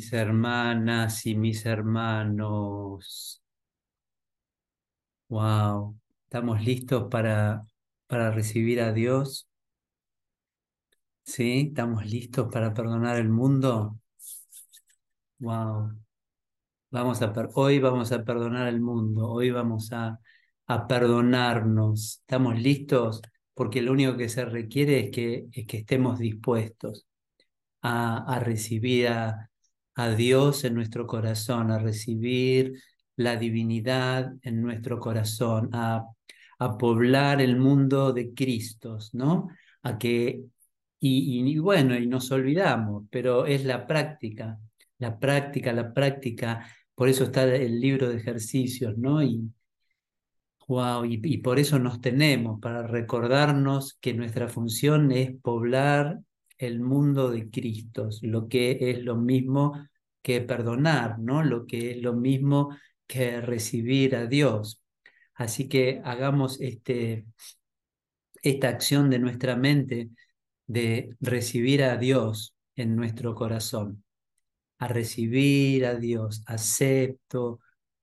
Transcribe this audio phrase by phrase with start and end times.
[0.00, 3.42] Mis hermanas y mis hermanos.
[5.28, 7.66] Wow, ¿estamos listos para,
[8.06, 9.46] para recibir a Dios?
[11.22, 11.66] ¿Sí?
[11.68, 13.98] ¿Estamos listos para perdonar el mundo?
[15.38, 15.90] Wow.
[16.90, 20.18] Vamos a hoy vamos a perdonar el mundo, hoy vamos a,
[20.66, 22.20] a perdonarnos.
[22.20, 23.20] ¿Estamos listos?
[23.52, 27.06] Porque lo único que se requiere es que, es que estemos dispuestos
[27.82, 29.49] a, recibir a,
[30.16, 32.80] Dios en nuestro corazón, a recibir
[33.16, 36.04] la divinidad en nuestro corazón, a,
[36.58, 39.48] a poblar el mundo de Cristos, ¿no?
[39.82, 40.44] A que,
[41.00, 44.58] y, y, bueno, y nos olvidamos, pero es la práctica,
[44.98, 49.22] la práctica, la práctica, por eso está el libro de ejercicios, ¿no?
[49.22, 49.50] Y,
[50.68, 56.20] wow, y, y por eso nos tenemos, para recordarnos que nuestra función es poblar
[56.60, 59.88] el mundo de Cristo, lo que es lo mismo
[60.22, 61.42] que perdonar, ¿no?
[61.42, 64.82] Lo que es lo mismo que recibir a Dios.
[65.34, 67.24] Así que hagamos este,
[68.42, 70.10] esta acción de nuestra mente
[70.66, 74.04] de recibir a Dios en nuestro corazón,
[74.78, 77.60] a recibir a Dios, acepto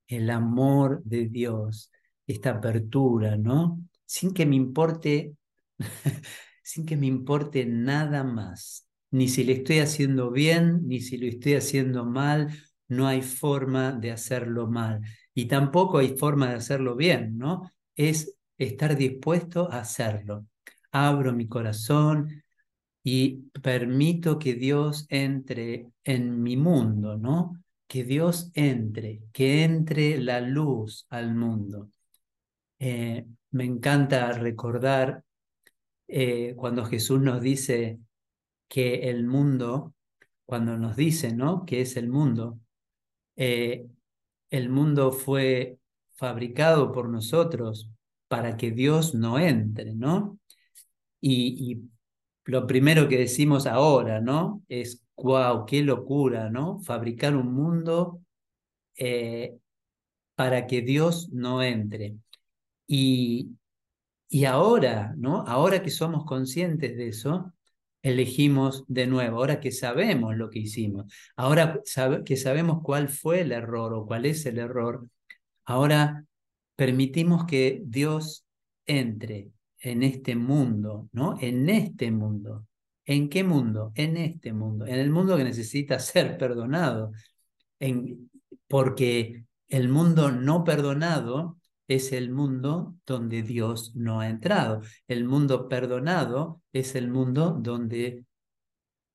[0.08, 1.92] el amor de Dios,
[2.26, 3.80] esta apertura, ¿no?
[4.06, 5.36] Sin que me importe
[6.68, 11.26] sin que me importe nada más, ni si le estoy haciendo bien, ni si lo
[11.26, 12.50] estoy haciendo mal,
[12.90, 15.00] no hay forma de hacerlo mal.
[15.34, 17.72] Y tampoco hay forma de hacerlo bien, ¿no?
[17.96, 20.46] Es estar dispuesto a hacerlo.
[20.92, 22.44] Abro mi corazón
[23.02, 27.64] y permito que Dios entre en mi mundo, ¿no?
[27.88, 31.92] Que Dios entre, que entre la luz al mundo.
[32.78, 35.24] Eh, me encanta recordar
[36.08, 38.00] eh, cuando Jesús nos dice
[38.68, 39.94] que el mundo,
[40.46, 41.66] cuando nos dice, ¿no?
[41.66, 42.60] Que es el mundo,
[43.36, 43.88] eh,
[44.50, 45.80] el mundo fue
[46.16, 47.90] fabricado por nosotros
[48.28, 50.40] para que Dios no entre, ¿no?
[51.22, 51.90] Y,
[52.46, 54.64] lo primero que decimos ahora, ¿no?
[54.70, 56.80] Es, wow, qué locura, ¿no?
[56.80, 58.22] Fabricar un mundo
[58.96, 59.58] eh,
[60.36, 62.16] para que Dios no entre.
[62.88, 63.57] Y,
[64.30, 65.44] y ahora, ¿no?
[65.48, 67.54] Ahora que somos conscientes de eso,
[68.02, 71.82] elegimos de nuevo, ahora que sabemos lo que hicimos, ahora
[72.26, 75.10] que sabemos cuál fue el error o cuál es el error,
[75.66, 76.26] ahora
[76.76, 78.46] permitimos que Dios
[78.86, 81.38] entre en este mundo, ¿no?
[81.40, 82.66] En este mundo.
[83.06, 83.92] ¿En qué mundo?
[83.96, 87.12] En este mundo, en el mundo que necesita ser perdonado,
[87.80, 88.30] en,
[88.68, 91.57] porque el mundo no perdonado
[91.88, 94.82] es el mundo donde Dios no ha entrado.
[95.08, 98.26] El mundo perdonado es el mundo donde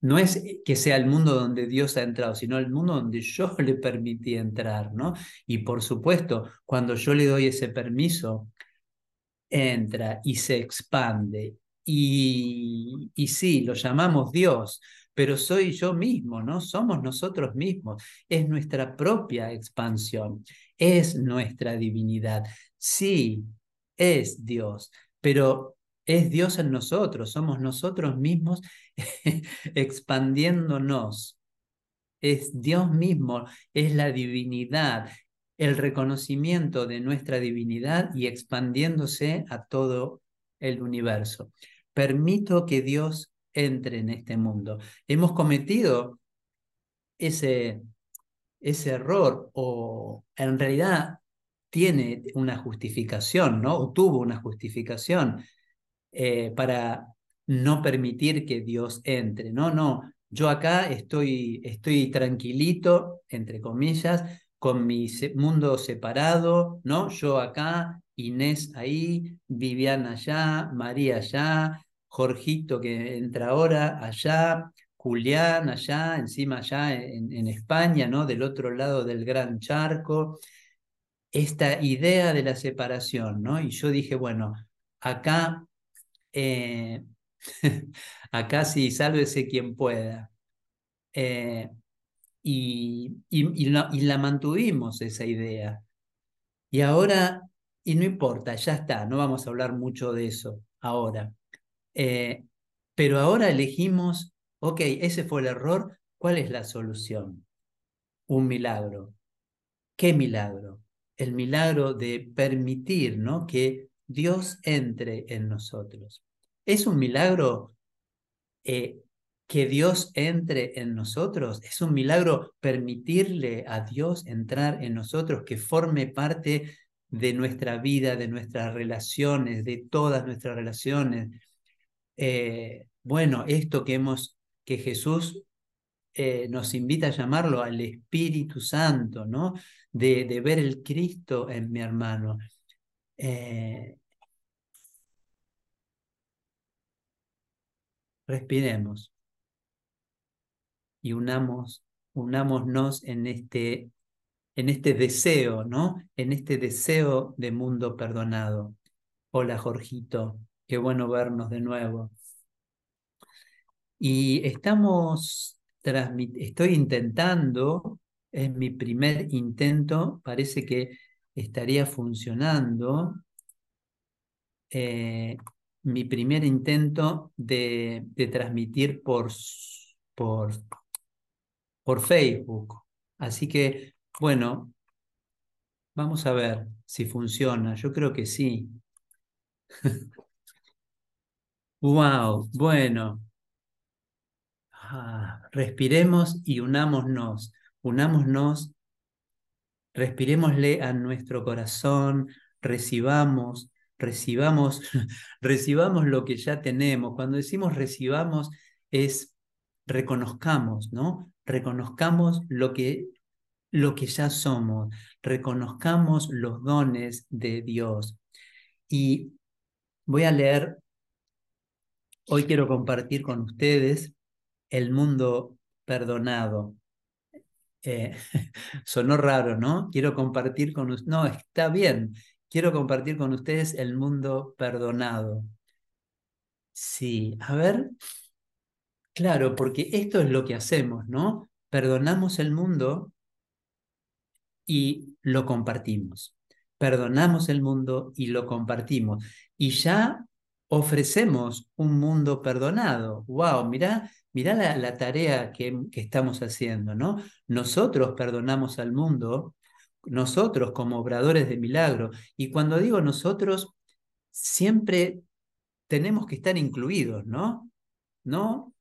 [0.02, 3.54] no es que sea el mundo donde Dios ha entrado, sino el mundo donde yo
[3.58, 5.14] le permití entrar, ¿no?
[5.46, 8.48] Y por supuesto, cuando yo le doy ese permiso,
[9.48, 11.56] entra y se expande.
[11.84, 14.80] Y, y sí, lo llamamos Dios,
[15.14, 16.60] pero soy yo mismo, ¿no?
[16.60, 20.44] Somos nosotros mismos, es nuestra propia expansión,
[20.82, 22.42] es nuestra divinidad.
[22.76, 23.44] Sí,
[23.96, 28.62] es Dios, pero es Dios en nosotros, somos nosotros mismos
[29.76, 31.38] expandiéndonos.
[32.20, 35.08] Es Dios mismo, es la divinidad,
[35.56, 40.20] el reconocimiento de nuestra divinidad y expandiéndose a todo
[40.58, 41.52] el universo.
[41.94, 44.78] Permito que Dios entre en este mundo.
[45.06, 46.18] Hemos cometido
[47.18, 47.82] ese,
[48.62, 51.18] ese error o en realidad
[51.70, 53.76] tiene una justificación, ¿no?
[53.78, 55.44] O tuvo una justificación
[56.12, 57.08] eh, para
[57.46, 59.72] no permitir que Dios entre, ¿no?
[59.72, 64.24] No, yo acá estoy, estoy tranquilito, entre comillas,
[64.58, 67.08] con mi mundo separado, ¿no?
[67.10, 74.70] Yo acá, Inés ahí, Viviana allá, María allá, Jorgito que entra ahora allá,
[75.02, 78.24] Julián allá, encima allá en, España, ¿no?
[78.24, 80.38] Del otro lado del gran charco.
[81.32, 83.60] Esta idea de la separación, ¿no?
[83.60, 84.54] Y yo dije, bueno,
[85.00, 85.66] acá,
[86.32, 87.04] eh,
[88.32, 90.30] acá sí, sálvese quien pueda.
[91.14, 91.68] Eh,
[92.42, 95.82] y, y, la, mantuvimos esa idea.
[96.70, 97.42] Y ahora,
[97.84, 101.32] y no importa, ya está, no vamos a hablar mucho de eso ahora.
[101.94, 102.44] Eh,
[102.94, 104.31] pero ahora elegimos,
[104.62, 107.44] ok, ese fue el error, ¿cuál es la solución?
[108.26, 109.12] Un milagro.
[109.96, 110.80] ¿Qué milagro?
[111.16, 113.46] El milagro de permitir ¿no?
[113.46, 116.22] que Dios entre en nosotros.
[116.64, 117.74] Es un milagro
[118.62, 119.00] eh,
[119.48, 121.60] que Dios entre en nosotros.
[121.64, 126.78] Es un milagro permitirle a Dios entrar en nosotros, que forme parte
[127.08, 131.30] de nuestra vida, de nuestras relaciones, de todas nuestras relaciones.
[132.16, 135.42] Eh, bueno, esto que hemos, que Jesús
[136.14, 139.54] eh, nos invita a llamarlo al Espíritu Santo, ¿no?
[139.92, 142.38] De, de ver el Cristo en mi hermano.
[143.16, 143.96] Eh,
[148.26, 149.12] respiremos
[151.02, 153.90] y unamos, unámonos en este,
[154.56, 156.02] en este deseo, ¿no?
[156.16, 158.74] En este deseo de mundo perdonado.
[159.30, 160.38] Hola, Jorgito,
[160.68, 162.10] qué bueno vernos de nuevo.
[164.04, 168.00] Y estamos, estoy intentando,
[168.32, 170.98] es mi primer intento, parece que
[171.36, 173.14] estaría funcionando.
[174.70, 175.36] Eh,
[175.84, 179.30] mi primer intento de, de transmitir por,
[180.14, 180.52] por,
[181.84, 182.74] por Facebook.
[183.18, 184.72] Así que, bueno,
[185.94, 187.74] vamos a ver si funciona.
[187.76, 188.68] Yo creo que sí.
[191.82, 193.20] wow, bueno.
[194.94, 197.54] Ah, respiremos y unámonos.
[197.80, 198.72] Unámonos,
[199.94, 202.28] respirémosle a nuestro corazón,
[202.60, 204.82] recibamos, recibamos,
[205.40, 207.14] recibamos lo que ya tenemos.
[207.14, 208.50] Cuando decimos recibamos
[208.90, 209.34] es
[209.86, 211.32] reconozcamos, ¿no?
[211.46, 213.06] reconozcamos lo que,
[213.70, 218.18] lo que ya somos, reconozcamos los dones de Dios.
[218.90, 219.32] Y
[220.04, 220.76] voy a leer,
[222.28, 224.12] hoy quiero compartir con ustedes
[224.72, 226.74] el mundo perdonado.
[227.82, 228.16] Eh,
[228.84, 229.88] sonó raro, ¿no?
[229.92, 232.14] Quiero compartir con ustedes, no, está bien,
[232.50, 235.44] quiero compartir con ustedes el mundo perdonado.
[236.72, 237.90] Sí, a ver,
[239.14, 241.50] Claro, porque esto es lo que hacemos, ¿no?
[241.70, 243.12] Perdonamos el mundo
[244.66, 246.34] y lo compartimos.
[246.78, 249.24] Perdonamos el mundo y lo compartimos.
[249.58, 250.24] Y ya
[250.68, 253.24] ofrecemos un mundo perdonado.
[253.26, 253.68] ¡Wow!
[253.68, 257.22] Mirá, mirá la, tarea que, que estamos haciendo, ¿no?
[257.48, 259.54] Nosotros perdonamos al mundo,
[260.04, 262.10] nosotros como obradores de milagro.
[262.36, 263.74] Y cuando digo nosotros,
[264.30, 265.20] siempre
[265.86, 267.70] tenemos que estar incluidos, ¿no?
[268.24, 268.72] No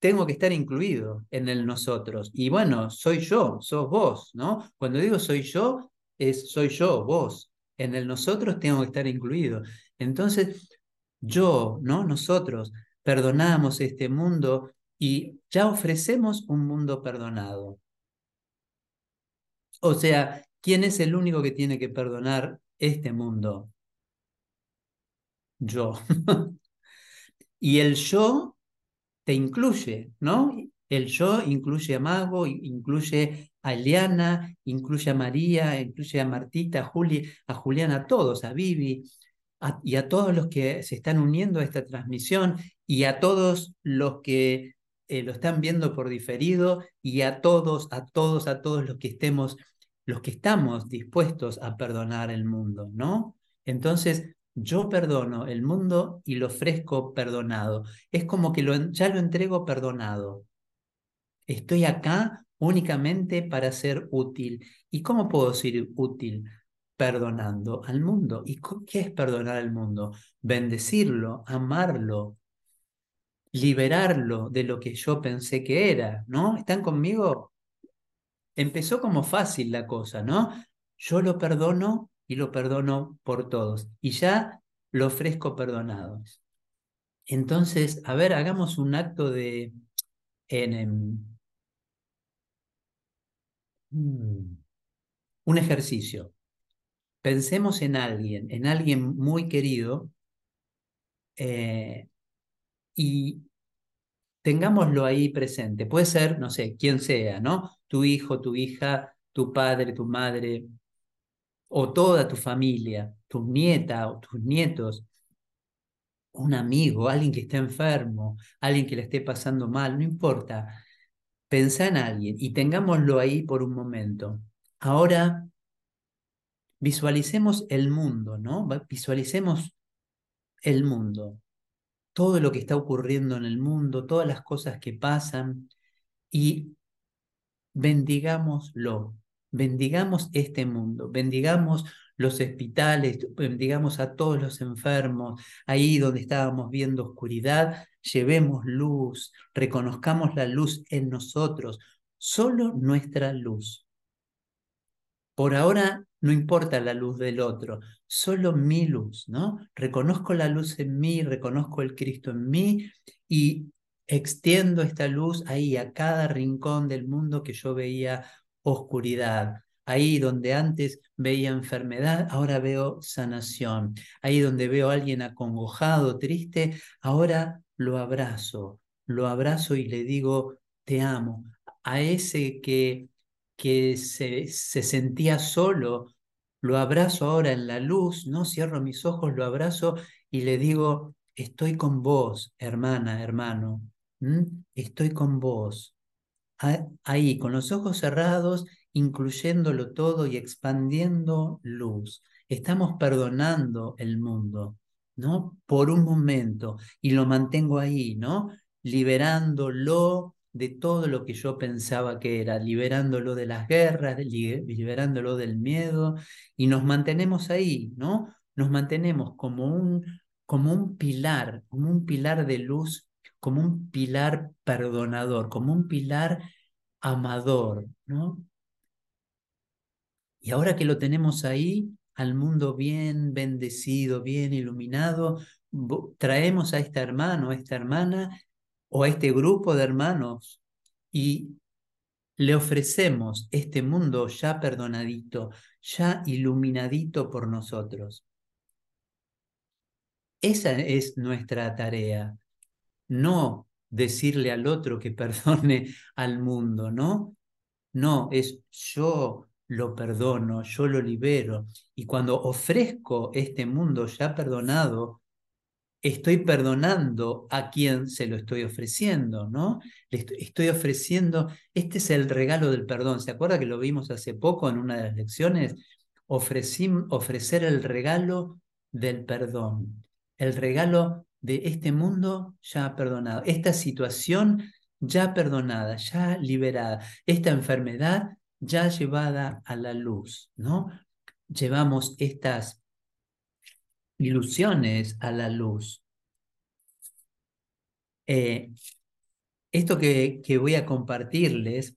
[0.00, 2.30] tengo que estar incluido en el nosotros.
[2.32, 4.64] Y bueno, soy yo, sos vos, ¿no?
[4.78, 7.52] Cuando digo soy yo, es soy yo, vos.
[7.76, 9.62] En el nosotros tengo que estar incluido.
[9.98, 10.80] Entonces,
[11.20, 12.04] yo, ¿no?
[12.04, 17.78] Nosotros perdonamos este mundo y ya ofrecemos un mundo perdonado.
[19.80, 23.70] O sea, ¿quién es el único que tiene que perdonar este mundo?
[25.58, 25.94] Yo.
[27.60, 28.56] y el yo
[29.24, 30.56] te incluye, ¿no?
[30.88, 36.84] El yo incluye a Mago, incluye a Eliana, incluye a María, incluye a Martita, a,
[36.84, 39.04] Juli, a Juliana, a todos, a Vivi,
[39.84, 44.20] y a todos los que se están uniendo a esta transmisión y a todos los
[44.22, 44.74] que
[45.08, 49.08] eh, lo están viendo por diferido y a todos, a todos, a todos los que
[49.08, 49.56] estemos,
[50.06, 53.36] los que estamos dispuestos a perdonar el mundo, ¿no?
[53.64, 57.84] Entonces, yo perdono el mundo y lo ofrezco perdonado.
[58.10, 58.62] Es como que
[58.92, 60.44] ya lo entrego perdonado.
[61.46, 64.64] Estoy acá únicamente para ser útil.
[64.90, 66.44] ¿Y cómo puedo ser útil?
[67.00, 68.42] Perdonando al mundo.
[68.44, 70.12] ¿Y qué es perdonar al mundo?
[70.42, 72.36] Bendecirlo, amarlo,
[73.52, 76.58] liberarlo de lo que yo pensé que era, ¿no?
[76.58, 77.54] ¿Están conmigo?
[78.54, 80.52] Empezó como fácil la cosa, ¿no?
[80.98, 83.88] Yo lo perdono y lo perdono por todos.
[84.02, 86.22] Y ya lo ofrezco perdonado.
[87.24, 89.72] Entonces, a ver, hagamos un acto de...
[90.48, 91.38] En,
[93.90, 94.56] mm,
[95.44, 96.34] un ejercicio.
[97.22, 100.10] Pensemos en alguien, en alguien muy querido,
[101.36, 102.08] eh,
[102.94, 103.42] y
[104.42, 105.86] tengámoslo ahí presente.
[105.86, 107.70] Puede ser, no sé, quien sea, ¿no?
[107.88, 110.66] Tu hijo, tu hija, tu padre, tu madre,
[111.68, 115.04] o toda tu familia, tu nieta o tus nietos,
[116.32, 120.68] un amigo, alguien que esté enfermo, alguien que le esté pasando mal, no importa.
[121.48, 124.40] Pensá en alguien y tengámoslo ahí por un momento.
[124.80, 125.49] Ahora
[126.80, 128.68] visualicemos el mundo, ¿no?
[128.88, 129.74] Visualicemos
[130.62, 131.38] el mundo,
[132.12, 135.70] todo lo que está ocurriendo en el mundo, todas las cosas que pasan
[136.30, 136.76] y
[137.72, 139.16] bendigámoslo,
[139.50, 141.84] bendigamos este mundo, bendigamos
[142.16, 150.34] los hospitales, bendigamos a todos los enfermos, ahí donde estábamos viendo oscuridad, llevemos luz, reconozcamos
[150.34, 151.78] la luz en nosotros,
[152.18, 153.86] solo nuestra luz.
[155.34, 159.58] Por ahora no importa la luz del otro, solo mi luz, ¿no?
[159.74, 162.90] Reconozco la luz en mí, reconozco el Cristo en mí
[163.28, 163.72] y
[164.06, 168.26] extiendo esta luz ahí a cada rincón del mundo que yo veía
[168.62, 169.54] oscuridad.
[169.86, 173.94] Ahí donde antes veía enfermedad, ahora veo sanación.
[174.22, 180.58] Ahí donde veo a alguien acongojado, triste, ahora lo abrazo, lo abrazo y le digo,
[180.84, 181.44] te amo.
[181.82, 183.09] A ese que
[183.60, 186.06] que se, se sentía solo,
[186.62, 189.96] lo abrazo ahora en la luz, no cierro mis ojos, lo abrazo
[190.30, 193.82] y le digo, estoy con vos, hermana, hermano,
[194.74, 195.94] estoy con vos.
[197.04, 198.64] Ahí, con los ojos cerrados,
[198.94, 202.22] incluyéndolo todo y expandiendo luz.
[202.48, 204.78] Estamos perdonando el mundo,
[205.16, 205.58] ¿no?
[205.66, 208.52] Por un momento, y lo mantengo ahí, ¿no?
[208.82, 215.58] Liberándolo de todo lo que yo pensaba que era, liberándolo de las guerras, liberándolo del
[215.58, 216.16] miedo,
[216.56, 218.34] y nos mantenemos ahí, ¿no?
[218.56, 220.04] Nos mantenemos como un,
[220.46, 226.42] como un pilar, como un pilar de luz, como un pilar perdonador, como un pilar
[227.00, 228.38] amador, ¿no?
[230.40, 235.38] Y ahora que lo tenemos ahí, al mundo bien bendecido, bien iluminado,
[236.18, 238.30] traemos a este hermano, a esta hermana,
[238.90, 240.60] o a este grupo de hermanos
[241.10, 241.56] y
[242.36, 245.50] le ofrecemos este mundo ya perdonadito,
[245.82, 248.24] ya iluminadito por nosotros.
[250.40, 252.36] Esa es nuestra tarea,
[253.08, 257.36] no decirle al otro que perdone al mundo, ¿no?
[257.92, 261.66] No, es yo lo perdono, yo lo libero.
[261.94, 265.20] Y cuando ofrezco este mundo ya perdonado,
[266.02, 269.80] estoy perdonando a quien se lo estoy ofreciendo, ¿no?
[270.10, 273.20] Le estoy ofreciendo, este es el regalo del perdón.
[273.20, 275.74] ¿Se acuerda que lo vimos hace poco en una de las lecciones?
[276.32, 278.60] ofrecer el regalo
[278.92, 280.04] del perdón,
[280.38, 284.62] el regalo de este mundo ya perdonado, esta situación
[285.00, 290.90] ya perdonada, ya liberada, esta enfermedad ya llevada a la luz, ¿no?
[291.48, 292.79] Llevamos estas
[294.20, 296.02] ilusiones a la luz.
[298.26, 298.70] Eh,
[299.72, 301.96] esto que, que, voy a compartirles,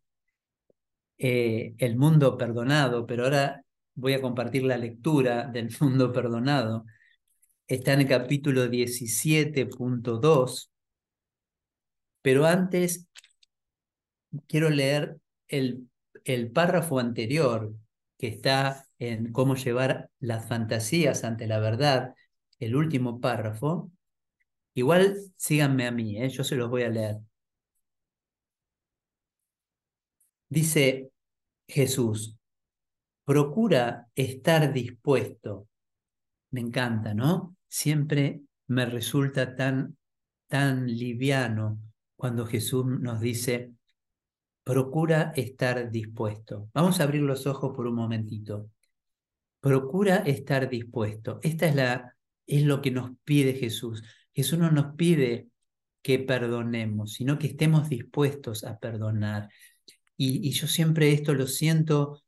[1.18, 3.64] eh, el mundo perdonado, pero ahora
[3.96, 6.86] voy a compartir la lectura del mundo perdonado,
[7.68, 10.72] está en el capítulo 17.2,
[12.22, 13.08] pero antes
[14.48, 15.90] quiero leer el,
[16.24, 17.74] el párrafo anterior
[18.18, 22.16] que está en cómo llevar las fantasías ante la verdad,
[22.60, 23.92] el último párrafo,
[24.74, 26.30] igual síganme a mí, ¿eh?
[26.30, 27.18] yo se los voy a leer.
[30.50, 31.12] Dice
[31.68, 32.38] Jesús,
[33.26, 35.68] procura estar dispuesto.
[36.52, 37.56] Me encanta, ¿no?
[37.68, 39.98] Siempre me resulta tan,
[40.48, 41.80] tan liviano
[42.16, 43.74] cuando Jesús nos dice,
[44.64, 46.70] procura estar dispuesto.
[46.74, 48.70] Vamos a abrir los ojos por un momentito.
[49.64, 51.40] Procura estar dispuesto.
[51.42, 54.04] Esta es, la, es lo que nos pide Jesús.
[54.34, 55.48] Jesús no nos pide
[56.02, 59.48] que perdonemos, sino que estemos dispuestos a perdonar.
[60.18, 62.22] Y, y yo siempre esto lo siento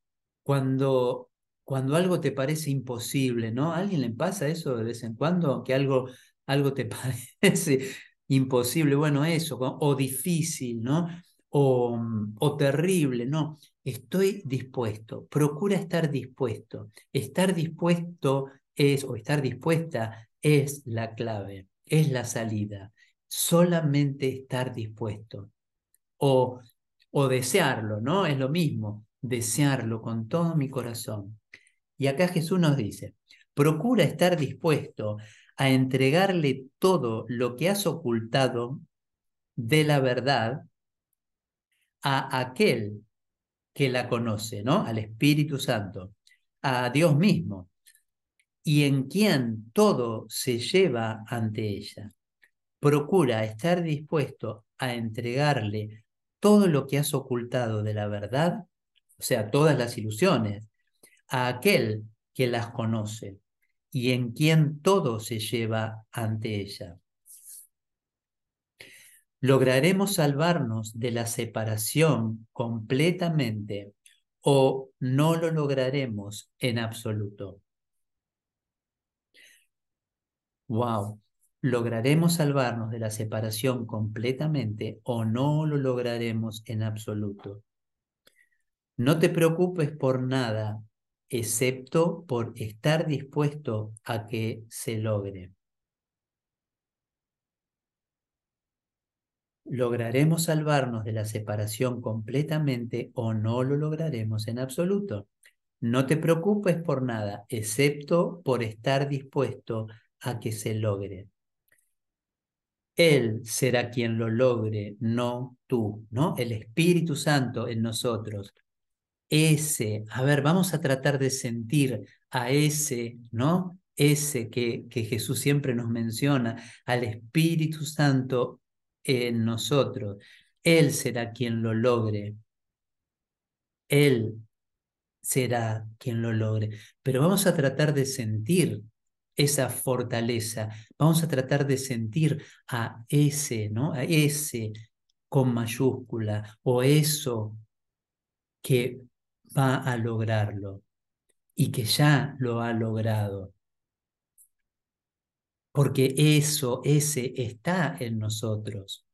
[0.44, 1.30] cuando,
[1.66, 3.74] cuando algo te parece imposible, ¿no?
[3.74, 5.62] ¿A alguien le pasa eso de vez en cuando?
[5.62, 6.08] Que algo,
[6.46, 6.86] algo te
[7.42, 7.90] parece
[8.30, 11.10] imposible, bueno, eso, o difícil, ¿no?
[11.58, 16.92] O, terrible, no, estoy dispuesto, procura estar dispuesto.
[17.14, 22.92] Estar dispuesto es, o estar dispuesta es la clave, es la salida.
[23.28, 25.50] Solamente estar dispuesto.
[26.18, 26.60] O,
[27.12, 28.26] o desearlo, ¿no?
[28.26, 31.40] Es lo mismo, desearlo con todo mi corazón.
[31.98, 33.16] Y acá Jesús nos dice,
[33.54, 35.18] procura estar dispuesto
[35.56, 38.82] a entregarle todo lo que has ocultado
[39.56, 40.66] de la verdad
[42.06, 43.04] a aquel
[43.74, 44.86] que la conoce, ¿no?
[44.86, 46.14] Al Espíritu Santo,
[46.62, 47.72] a Dios mismo,
[48.64, 52.12] y en quien todo se lleva ante ella.
[52.80, 56.04] Procura estar dispuesto a entregarle
[56.40, 58.66] todo lo que has ocultado de la verdad,
[59.18, 60.70] o sea, todas las ilusiones,
[61.28, 62.04] a aquel
[62.36, 63.40] que las conoce
[63.90, 67.00] y en quien todo se lleva ante ella
[69.42, 73.94] lograremos salvarnos de la separación completamente
[74.42, 77.62] o no lo lograremos en absoluto.
[80.68, 81.20] Wow,
[81.62, 87.64] ¿lograremos salvarnos de la separación completamente o no lo lograremos en absoluto?
[88.98, 90.82] No te preocupes por nada,
[91.30, 95.55] excepto por estar dispuesto a que se logre.
[99.66, 105.28] ¿Lograremos salvarnos de la separación completamente o no lo lograremos en absoluto?
[105.80, 109.88] No te preocupes por nada, excepto por estar dispuesto
[110.22, 111.28] a que se logre.
[112.96, 116.36] Él será quien lo logre, no tú, ¿no?
[116.38, 118.54] El Espíritu Santo en nosotros.
[119.28, 123.80] Ese, a ver, vamos a tratar de sentir a ese, ¿no?
[123.96, 128.62] Ese que, que Jesús siempre nos menciona, al Espíritu Santo
[129.06, 130.18] en nosotros.
[130.64, 132.36] Él será quien lo logre.
[133.88, 134.42] Él
[135.22, 136.72] será quien lo logre.
[137.02, 138.84] Pero vamos a tratar de sentir
[139.36, 140.70] esa fortaleza.
[140.98, 143.94] Vamos a tratar de sentir a ese, ¿no?
[143.94, 144.74] A ese
[145.30, 147.58] con mayúscula o eso
[148.62, 149.02] que
[149.58, 150.82] va a lograrlo
[151.56, 153.55] y que ya lo ha logrado
[155.76, 159.06] porque eso, ese está en nosotros.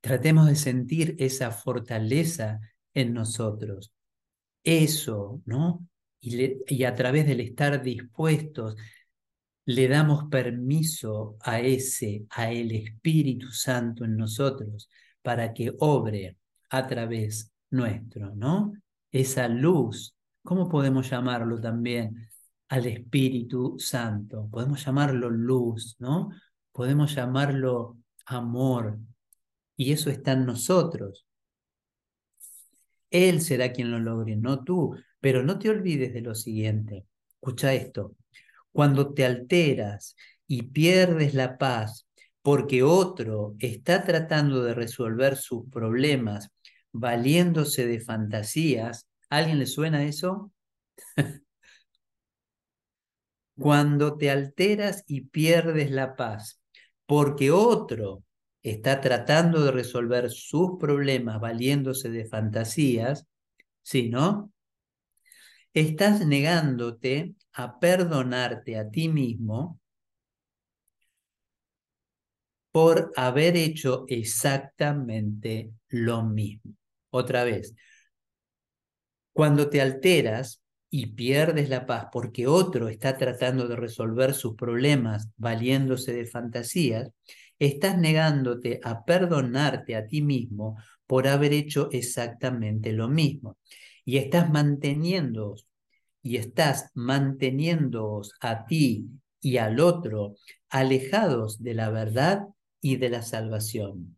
[0.00, 2.58] Tratemos de sentir esa fortaleza
[2.92, 3.92] en nosotros.
[4.64, 5.86] Eso, ¿no?
[6.20, 8.74] Y, a través del estar dispuestos,
[9.64, 14.90] le damos permiso a ese, a el Espíritu Santo en nosotros,
[15.22, 16.36] para que obre
[16.68, 18.72] a través nuestro, ¿no?
[19.12, 22.29] Esa luz, ¿cómo podemos llamarlo también?
[22.70, 24.48] Al Espíritu Santo.
[24.48, 26.30] Podemos llamarlo luz, ¿no?
[26.72, 28.98] Podemos llamarlo amor.
[29.76, 31.26] Y eso está en nosotros.
[33.10, 34.94] Él será quien lo logre, no tú.
[35.18, 37.06] Pero no te olvides de lo siguiente.
[37.34, 38.14] Escucha esto.
[38.72, 40.14] Cuando te alteras
[40.46, 42.06] y pierdes la paz
[42.40, 46.50] porque otro está tratando de resolver sus problemas
[46.92, 50.52] valiéndose de fantasías, ¿a alguien le suena eso?
[53.60, 56.62] cuando te alteras y pierdes la paz,
[57.04, 58.24] porque otro
[58.62, 63.26] está tratando de resolver sus problemas valiéndose de fantasías,
[63.82, 64.50] ¿sí, no?
[65.74, 69.78] Estás negándote a perdonarte a ti mismo
[72.72, 76.76] por haber hecho exactamente lo mismo.
[77.10, 77.74] Otra vez,
[79.34, 80.59] cuando te alteras
[80.90, 87.10] y pierdes la paz porque otro está tratando de resolver sus problemas valiéndose de fantasías,
[87.58, 90.76] estás negándote a perdonarte a ti mismo
[91.06, 93.56] por haber hecho exactamente lo mismo.
[94.04, 95.66] Y estás manteniéndoos,
[96.22, 99.06] y estás manteniéndoos a ti
[99.40, 100.34] y al otro
[100.68, 102.46] alejados de la verdad
[102.80, 104.16] y de la salvación.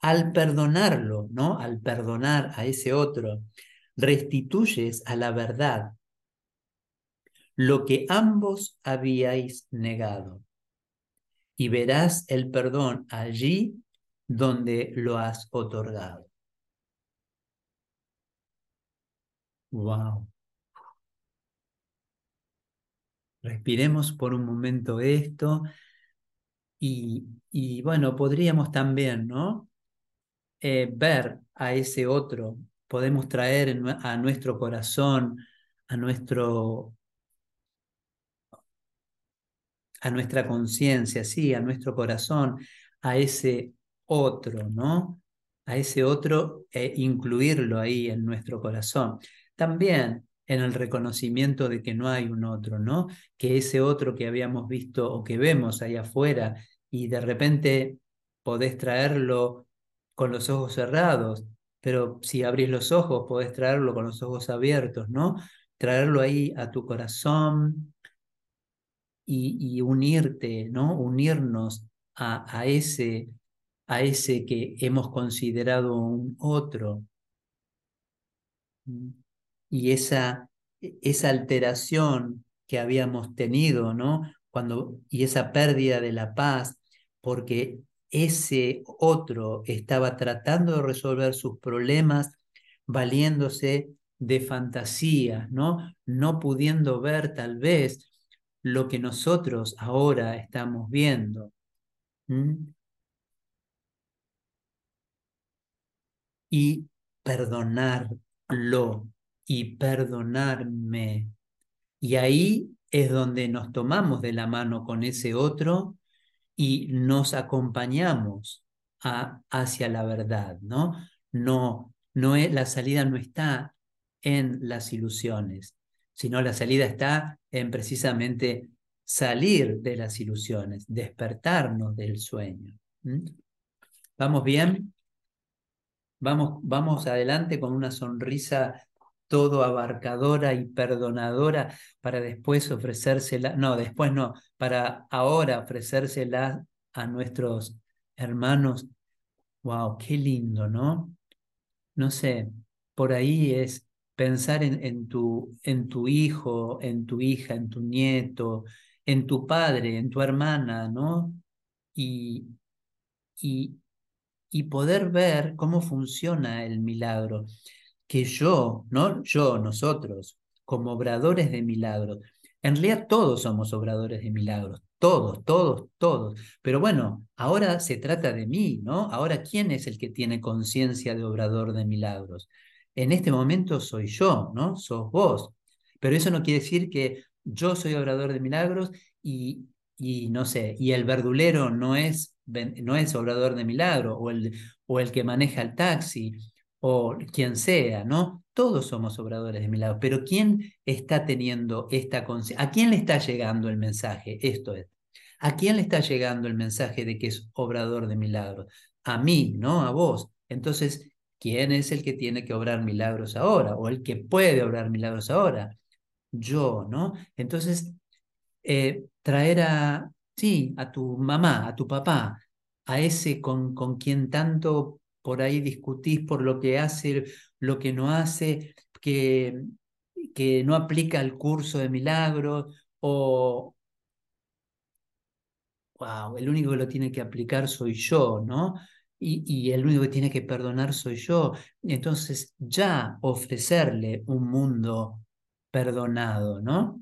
[0.00, 1.58] Al perdonarlo, ¿no?
[1.58, 3.42] Al perdonar a ese otro,
[3.96, 5.92] restituyes a la verdad
[7.56, 10.42] lo que ambos habíais negado
[11.56, 13.82] y verás el perdón allí
[14.26, 16.26] donde lo has otorgado.
[19.70, 20.26] Wow.
[23.42, 25.62] Respiremos por un momento esto
[26.78, 29.68] y, y bueno, podríamos también, ¿no?
[30.60, 32.56] Eh, ver a ese otro
[32.92, 35.38] podemos traer a nuestro corazón,
[35.88, 36.92] a nuestro
[40.02, 42.58] a nuestra conciencia, sí, a nuestro corazón,
[43.00, 43.72] a ese
[44.04, 45.22] otro, ¿no?
[45.64, 49.20] A ese otro e incluirlo ahí en nuestro corazón.
[49.56, 53.06] También en el reconocimiento de que no hay un otro, ¿no?
[53.38, 57.98] Que ese otro que habíamos visto o que vemos ahí afuera y de repente
[58.42, 59.66] podés traerlo
[60.14, 61.46] con los ojos cerrados,
[61.82, 65.34] pero si abrís los ojos, podés traerlo con los ojos abiertos, ¿no?
[65.76, 67.92] Traerlo ahí a tu corazón
[69.26, 70.96] y, unirte, ¿no?
[70.96, 73.30] Unirnos a, ese,
[73.88, 77.04] a ese que hemos considerado un otro.
[79.68, 80.48] Y esa,
[80.80, 84.22] esa alteración que habíamos tenido, ¿no?
[84.50, 86.76] Cuando, y esa pérdida de la paz,
[87.20, 87.80] porque
[88.12, 92.30] ese otro estaba tratando de resolver sus problemas
[92.86, 95.92] valiéndose de fantasías, ¿no?
[96.06, 98.08] No pudiendo ver tal vez
[98.62, 101.52] lo que nosotros ahora estamos viendo.
[106.50, 106.86] Y
[107.22, 109.08] perdonarlo
[109.46, 111.30] y perdonarme.
[111.98, 115.96] Y ahí es donde nos tomamos de la mano con ese otro
[116.62, 118.64] y nos acompañamos
[119.00, 120.96] hacia la verdad, ¿no?
[121.32, 123.74] No, no es, la salida no está
[124.20, 125.74] en las ilusiones,
[126.14, 128.70] sino la salida está en precisamente
[129.04, 132.72] salir de las ilusiones, despertarnos del sueño.
[134.16, 134.94] ¿Vamos bien?
[136.20, 138.86] Vamos, vamos adelante con una sonrisa
[139.32, 147.74] todo abarcadora y perdonadora para después ofrecérsela, no, después no, para ahora ofrecérsela a nuestros
[148.14, 148.86] hermanos.
[149.62, 151.16] Wow, qué lindo, ¿no?
[151.94, 152.50] No sé,
[152.94, 158.64] por ahí es pensar en, tu, en tu hijo, en tu hija, en tu nieto,
[159.06, 161.32] en tu padre, en tu hermana, ¿no?
[161.94, 162.48] Y,
[163.40, 167.46] y poder ver cómo funciona el milagro
[168.12, 169.22] que yo, ¿no?
[169.22, 172.18] Yo, nosotros, como obradores de milagros,
[172.60, 176.38] en realidad todos somos obradores de milagros, todos, todos, todos.
[176.60, 179.10] Pero bueno, ahora se trata de mí, ¿no?
[179.10, 182.50] Ahora, ¿quién es el que tiene conciencia de obrador de milagros?
[182.94, 184.76] En este momento soy yo, ¿no?
[184.76, 185.48] Sos vos.
[185.98, 188.90] Pero eso no quiere decir que yo soy obrador de milagros
[189.22, 194.30] y, y no sé, y el verdulero no es, no es obrador de milagros, o
[194.30, 194.52] el,
[194.86, 196.34] o el que maneja el taxi,
[196.84, 198.44] o quien sea, ¿no?
[198.54, 202.66] Todos somos obradores de milagros, pero ¿quién está teniendo esta conciencia?
[202.66, 204.38] ¿A quién le está llegando el mensaje?
[204.42, 204.88] Esto es,
[205.38, 208.66] ¿a quién le está llegando el mensaje de que es obrador de milagros?
[209.04, 209.82] A mí, ¿no?
[209.82, 210.28] A vos.
[210.48, 213.76] Entonces, ¿quién es el que tiene que obrar milagros ahora?
[213.76, 215.78] ¿O el que puede obrar milagros ahora?
[216.32, 217.12] Yo, ¿no?
[217.36, 217.94] Entonces,
[218.64, 222.40] eh, traer a, sí, a tu mamá, a tu papá,
[222.86, 227.24] a ese con, con quien tanto por ahí discutís por lo que hace,
[227.60, 229.62] lo que no hace, que,
[230.34, 233.74] que no aplica el curso de milagros o,
[235.98, 238.74] wow, el único que lo tiene que aplicar soy yo, ¿no?
[239.18, 241.52] Y, y, el único que tiene que perdonar soy yo.
[241.82, 245.20] Entonces, ya ofrecerle un mundo
[245.70, 247.00] perdonado, ¿no?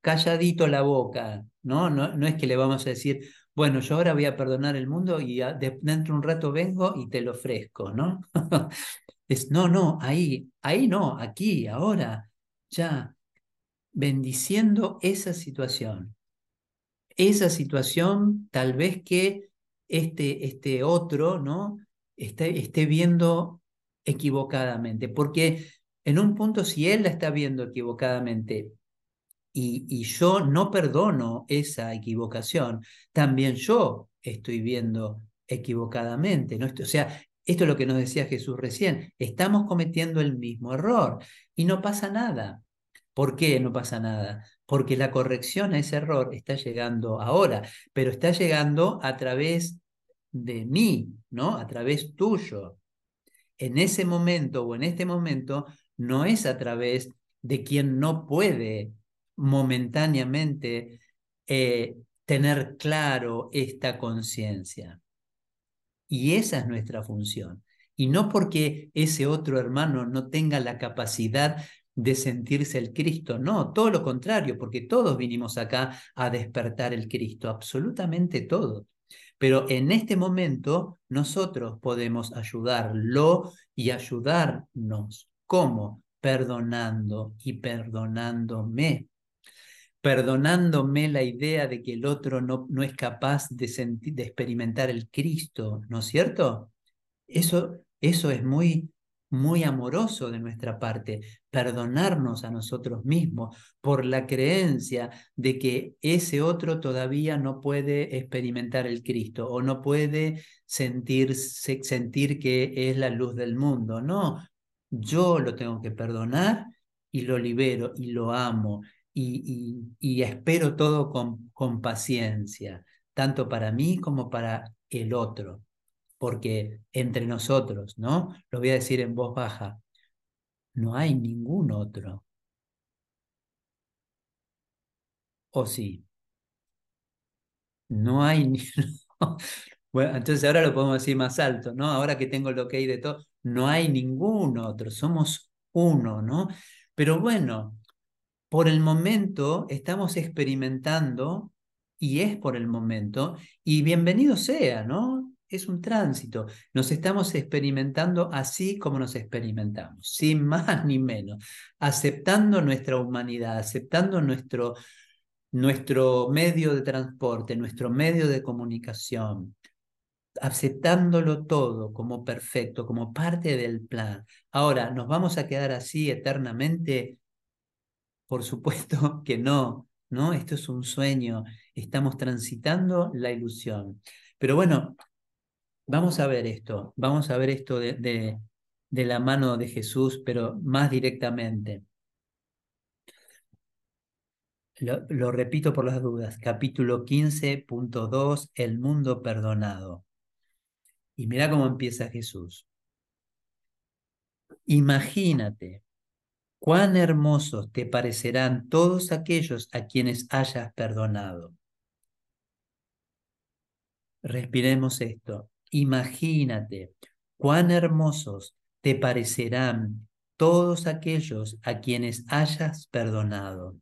[0.00, 1.90] Calladito la boca, ¿no?
[1.90, 4.86] No, no es que le vamos a decir, bueno, yo ahora voy a perdonar el
[4.86, 8.20] mundo y dentro de un rato vengo y te lo ofrezco, ¿no?
[9.28, 12.30] es, no, no, ahí, ahí no, aquí, ahora,
[12.70, 13.16] ya,
[13.92, 16.14] bendiciendo esa situación.
[17.16, 19.50] Esa situación tal vez que
[19.88, 21.80] este, este otro, ¿no?
[22.16, 23.60] Esté, esté viendo
[24.04, 25.68] equivocadamente, porque
[26.04, 28.70] en un punto si él la está viendo equivocadamente
[29.60, 36.58] y, yo no perdono esa equivocación, también yo estoy viendo equivocadamente.
[36.58, 36.66] ¿no?
[36.66, 41.18] O sea, esto es lo que nos decía Jesús recién, estamos cometiendo el mismo error
[41.56, 42.62] y no pasa nada.
[43.14, 44.44] ¿Por qué no pasa nada?
[44.64, 49.80] Porque la corrección a ese error está llegando ahora, pero está llegando a través
[50.30, 51.56] de mí, ¿no?
[51.56, 52.76] A través tuyo.
[53.56, 55.66] En ese momento o en este momento
[55.96, 57.10] no es a través
[57.42, 58.92] de quien no puede
[59.38, 61.00] momentáneamente
[61.46, 61.96] eh,
[62.26, 65.00] tener claro esta conciencia.
[66.08, 67.62] Y esa es nuestra función.
[67.96, 73.72] Y no porque ese otro hermano no tenga la capacidad de sentirse el Cristo, no,
[73.72, 78.84] todo lo contrario, porque todos vinimos acá a despertar el Cristo, absolutamente todos.
[79.36, 85.28] Pero en este momento nosotros podemos ayudarlo y ayudarnos.
[85.46, 86.02] ¿Cómo?
[86.20, 89.08] Perdonando y perdonándome
[90.00, 94.90] perdonándome la idea de que el otro no, no es capaz de, sentir, de experimentar
[94.90, 96.70] el Cristo, ¿no es cierto?
[97.26, 98.90] Eso, eso es muy,
[99.30, 106.42] muy amoroso de nuestra parte, perdonarnos a nosotros mismos por la creencia de que ese
[106.42, 113.10] otro todavía no puede experimentar el Cristo o no puede sentir, sentir que es la
[113.10, 114.00] luz del mundo.
[114.00, 114.38] No,
[114.90, 116.66] yo lo tengo que perdonar
[117.10, 118.82] y lo libero y lo amo
[119.20, 125.62] y, espero todo con, paciencia, tanto para mí como para el otro,
[126.18, 128.34] porque entre nosotros, ¿no?
[128.50, 129.80] Lo voy a decir en voz baja,
[130.74, 132.24] no hay ningún otro.
[135.52, 136.04] ¿O sí?
[137.88, 138.52] No hay.
[139.90, 141.86] Bueno, entonces ahora lo podemos decir más alto, ¿no?
[141.86, 146.48] Ahora que tengo que hay de todo, no hay ningún otro, somos uno, ¿no?
[146.94, 147.78] Pero bueno,
[148.48, 151.52] por el momento estamos experimentando
[151.98, 155.32] y es por el momento y bienvenido sea, ¿no?
[155.48, 156.46] es un tránsito.
[156.74, 161.44] Nos estamos experimentando así como nos experimentamos, sin más ni menos,
[161.78, 164.74] aceptando nuestra humanidad, aceptando nuestro,
[165.52, 169.56] nuestro medio de transporte, nuestro medio de comunicación,
[170.40, 174.26] aceptándolo todo como perfecto, como parte del plan.
[174.52, 177.18] Ahora, ¿nos vamos a quedar así eternamente?
[178.28, 180.32] Por supuesto que no, ¿no?
[180.32, 184.02] Esto es un sueño, estamos transitando la ilusión.
[184.38, 184.96] Pero bueno,
[185.86, 187.94] vamos a ver esto, vamos a ver esto de,
[188.90, 191.84] de, la mano de Jesús, pero más directamente.
[194.80, 200.04] Lo, lo, repito por las dudas, capítulo 15.2, el mundo perdonado.
[201.16, 202.66] Y mira cómo empieza Jesús.
[204.66, 205.82] Imagínate
[206.58, 211.54] cuán hermosos te parecerán todos aquellos a quienes hayas perdonado.
[214.22, 215.50] Respiremos esto.
[215.70, 216.92] Imagínate
[217.36, 223.76] cuán hermosos te parecerán todos aquellos a quienes hayas perdonado.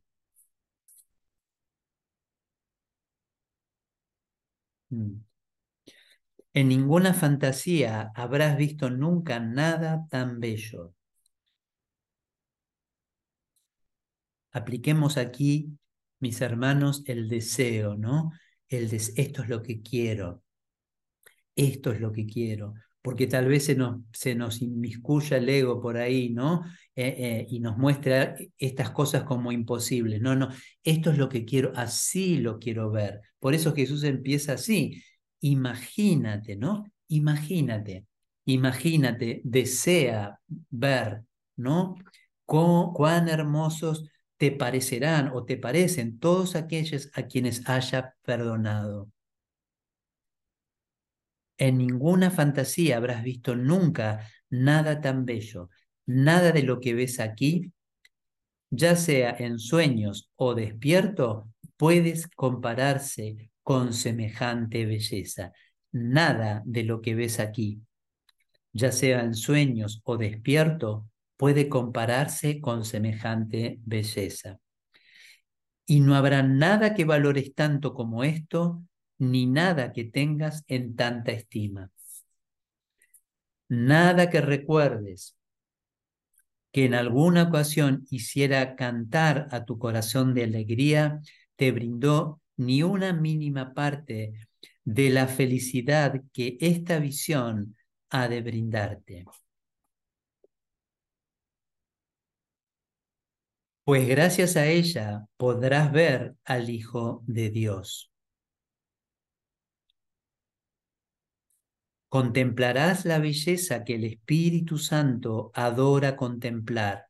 [4.91, 5.21] Mm.
[6.53, 10.96] En ninguna fantasía habrás visto nunca nada tan bello.
[14.57, 15.77] Apliquemos aquí,
[16.19, 18.31] mis hermanos, el deseo, ¿no?
[18.67, 20.43] El esto es lo que quiero,
[21.55, 25.79] esto es lo que quiero, porque tal vez se nos, se nos inmiscuya el ego
[25.79, 26.63] por ahí, ¿no?
[26.95, 30.21] Eh, eh, y nos muestra estas cosas como imposibles.
[30.21, 30.49] No, no,
[30.83, 33.21] esto es lo que quiero, así lo quiero ver.
[33.39, 35.03] Por eso Jesús empieza así,
[35.39, 36.83] imagínate, ¿no?
[37.09, 38.07] Imagínate,
[38.45, 40.39] imagínate, desea
[40.71, 41.21] ver,
[41.55, 41.95] ¿no?
[42.47, 49.11] cuán hermosos te parecerán o te parecen todos aquellos a quienes haya perdonado.
[51.57, 55.69] En ninguna fantasía habrás visto nunca nada tan bello,
[56.05, 57.71] nada de lo que ves aquí,
[58.69, 65.51] ya sea en sueños o despierto, puedes compararse con semejante belleza.
[65.91, 67.81] Nada de lo que ves aquí,
[68.71, 74.59] ya sea en sueños o despierto, puede compararse con semejante belleza.
[75.85, 78.83] Y no habrá nada que valores tanto como esto,
[79.19, 81.91] ni nada que tengas en tanta estima.
[83.69, 85.37] Nada que recuerdes
[86.71, 91.21] que en alguna ocasión hiciera cantar a tu corazón de alegría,
[91.55, 94.47] te brindó ni una mínima parte
[94.83, 97.75] de la felicidad que esta visión
[98.09, 99.25] ha de brindarte.
[103.87, 108.11] Pues gracias a ella podrás ver al Hijo de Dios.
[112.09, 117.05] Contemplarás la belleza que el Espíritu Santo adora contemplar.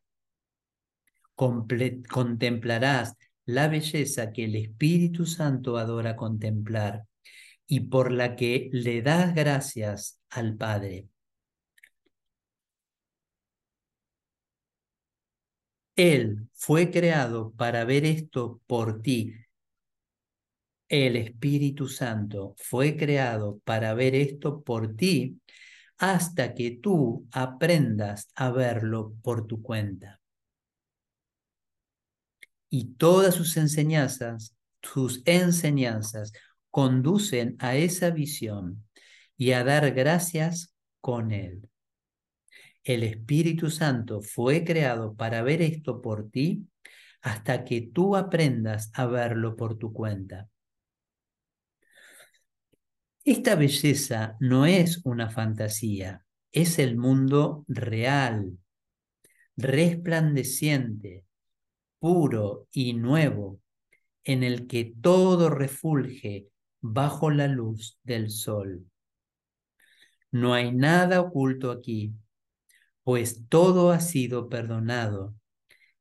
[1.34, 7.06] contemplarás la belleza que el Espíritu Santo adora contemplar
[7.66, 11.08] y por la que le das gracias al Padre.
[15.98, 19.34] Él fue creado para ver esto por ti,
[20.88, 25.40] el Espíritu Santo fue creado para ver esto por ti
[25.98, 30.20] hasta que tú aprendas a verlo por tu cuenta.
[32.70, 36.32] Y todas sus enseñanzas, sus enseñanzas
[36.70, 38.86] conducen a esa visión
[39.36, 41.68] y a dar gracias con él.
[42.88, 46.66] El Espíritu Santo fue creado para ver esto por ti
[47.20, 50.48] hasta que tú aprendas a verlo por tu cuenta.
[53.26, 58.56] Esta belleza no es una fantasía, es el mundo real,
[59.58, 61.26] resplandeciente,
[61.98, 63.60] puro y nuevo,
[64.24, 66.48] en el que todo refulge
[66.80, 68.86] bajo la luz del sol.
[70.30, 72.14] No hay nada oculto aquí,
[73.08, 75.34] pues todo ha sido perdonado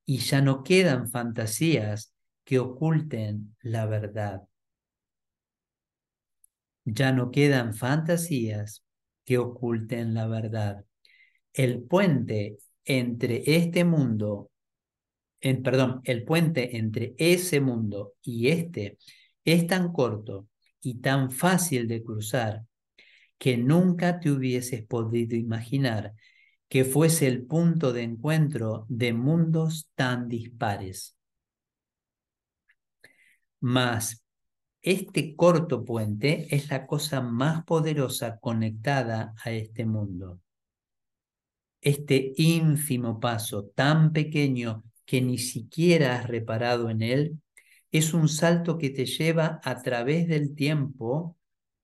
[0.05, 4.41] y ya no quedan fantasías que oculten la verdad.
[6.83, 8.83] Ya no quedan fantasías
[9.23, 10.83] que oculten la verdad.
[11.53, 14.51] El puente entre este mundo,
[15.39, 18.97] en, perdón, el puente entre ese mundo y este
[19.45, 20.49] es tan corto
[20.81, 22.65] y tan fácil de cruzar
[23.37, 26.13] que nunca te hubieses podido imaginar
[26.69, 31.15] que fuese el punto de encuentro de mundos tan dispares.
[33.59, 34.23] Mas
[34.81, 40.39] este corto puente es la cosa más poderosa conectada a este mundo.
[41.81, 47.41] Este ínfimo paso tan pequeño que ni siquiera has reparado en él,
[47.91, 51.37] es un salto que te lleva a través del tiempo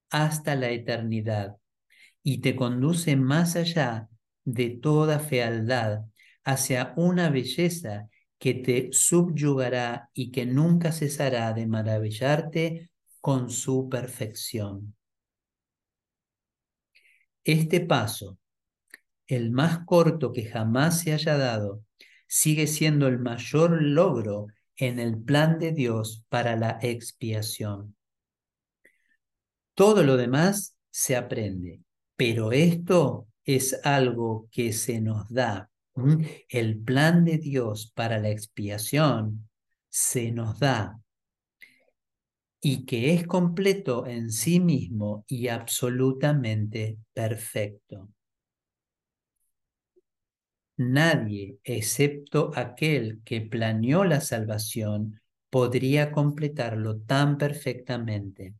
[0.09, 1.55] hasta la eternidad
[2.21, 4.09] y te conduce más allá
[4.45, 6.05] de toda fealdad
[6.43, 14.95] hacia una belleza que te subyugará y que nunca cesará de maravillarte con su perfección.
[17.45, 18.37] Este paso,
[19.27, 21.83] el más corto que jamás se haya dado,
[22.27, 27.95] sigue siendo el mayor logro en el plan de Dios para la expiación.
[29.73, 31.81] Todo lo demás se aprende,
[32.15, 35.69] pero esto es algo que se nos da
[36.49, 39.49] el plan de Dios para la expiación
[39.89, 40.99] se nos da
[42.59, 48.09] y que es completo en sí mismo y absolutamente perfecto.
[50.77, 58.55] Nadie, excepto aquel que planeó la salvación, podría completarlo tan perfectamente.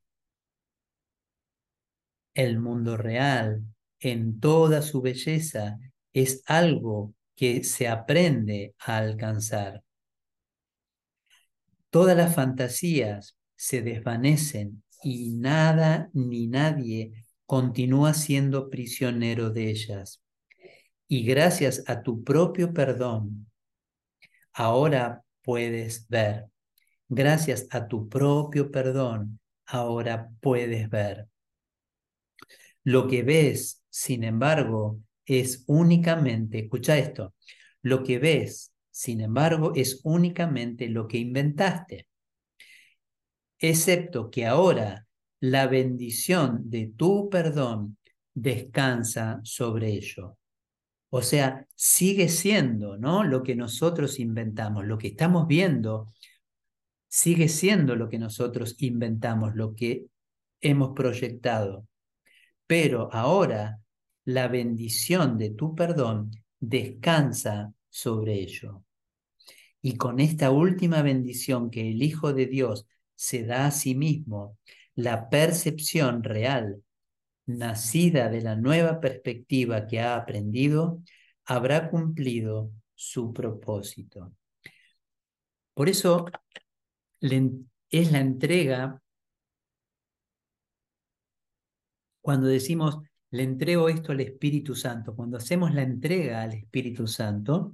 [2.36, 3.64] El mundo real,
[4.04, 5.80] en toda su belleza,
[6.12, 9.82] es algo que se aprende a alcanzar.
[11.90, 20.22] Todas las fantasías se desvanecen y nada ni nadie continúa siendo prisionero de ellas.
[21.08, 23.50] Y gracias a tu propio perdón,
[24.52, 26.48] ahora puedes ver.
[27.08, 31.28] Gracias a tu propio perdón, ahora puedes ver.
[32.84, 37.36] Lo que ves, sin embargo, es únicamente, escucha esto,
[37.84, 42.08] lo que ves, sin embargo, es únicamente lo que inventaste,
[43.60, 45.06] excepto que ahora
[45.42, 48.00] la bendición de tu perdón
[48.34, 50.40] descansa sobre ello.
[51.12, 53.24] O sea, sigue siendo, ¿no?
[53.24, 56.08] Lo que nosotros inventamos, lo que estamos viendo,
[57.08, 60.08] sigue siendo lo que nosotros inventamos, lo que
[60.62, 61.88] hemos proyectado.
[62.66, 63.83] Pero ahora
[64.26, 68.84] la bendición de tu perdón descansa sobre ello.
[69.82, 74.58] Y con esta última bendición que el Hijo de Dios se da a sí mismo,
[74.96, 76.82] la percepción real,
[77.46, 81.02] nacida de la nueva perspectiva que ha aprendido,
[81.46, 84.34] habrá cumplido su propósito.
[85.74, 86.26] Por eso
[87.20, 89.02] es la entrega,
[92.22, 93.00] cuando decimos
[93.34, 95.16] le entrego esto al Espíritu Santo.
[95.16, 97.74] Cuando hacemos la entrega al Espíritu Santo,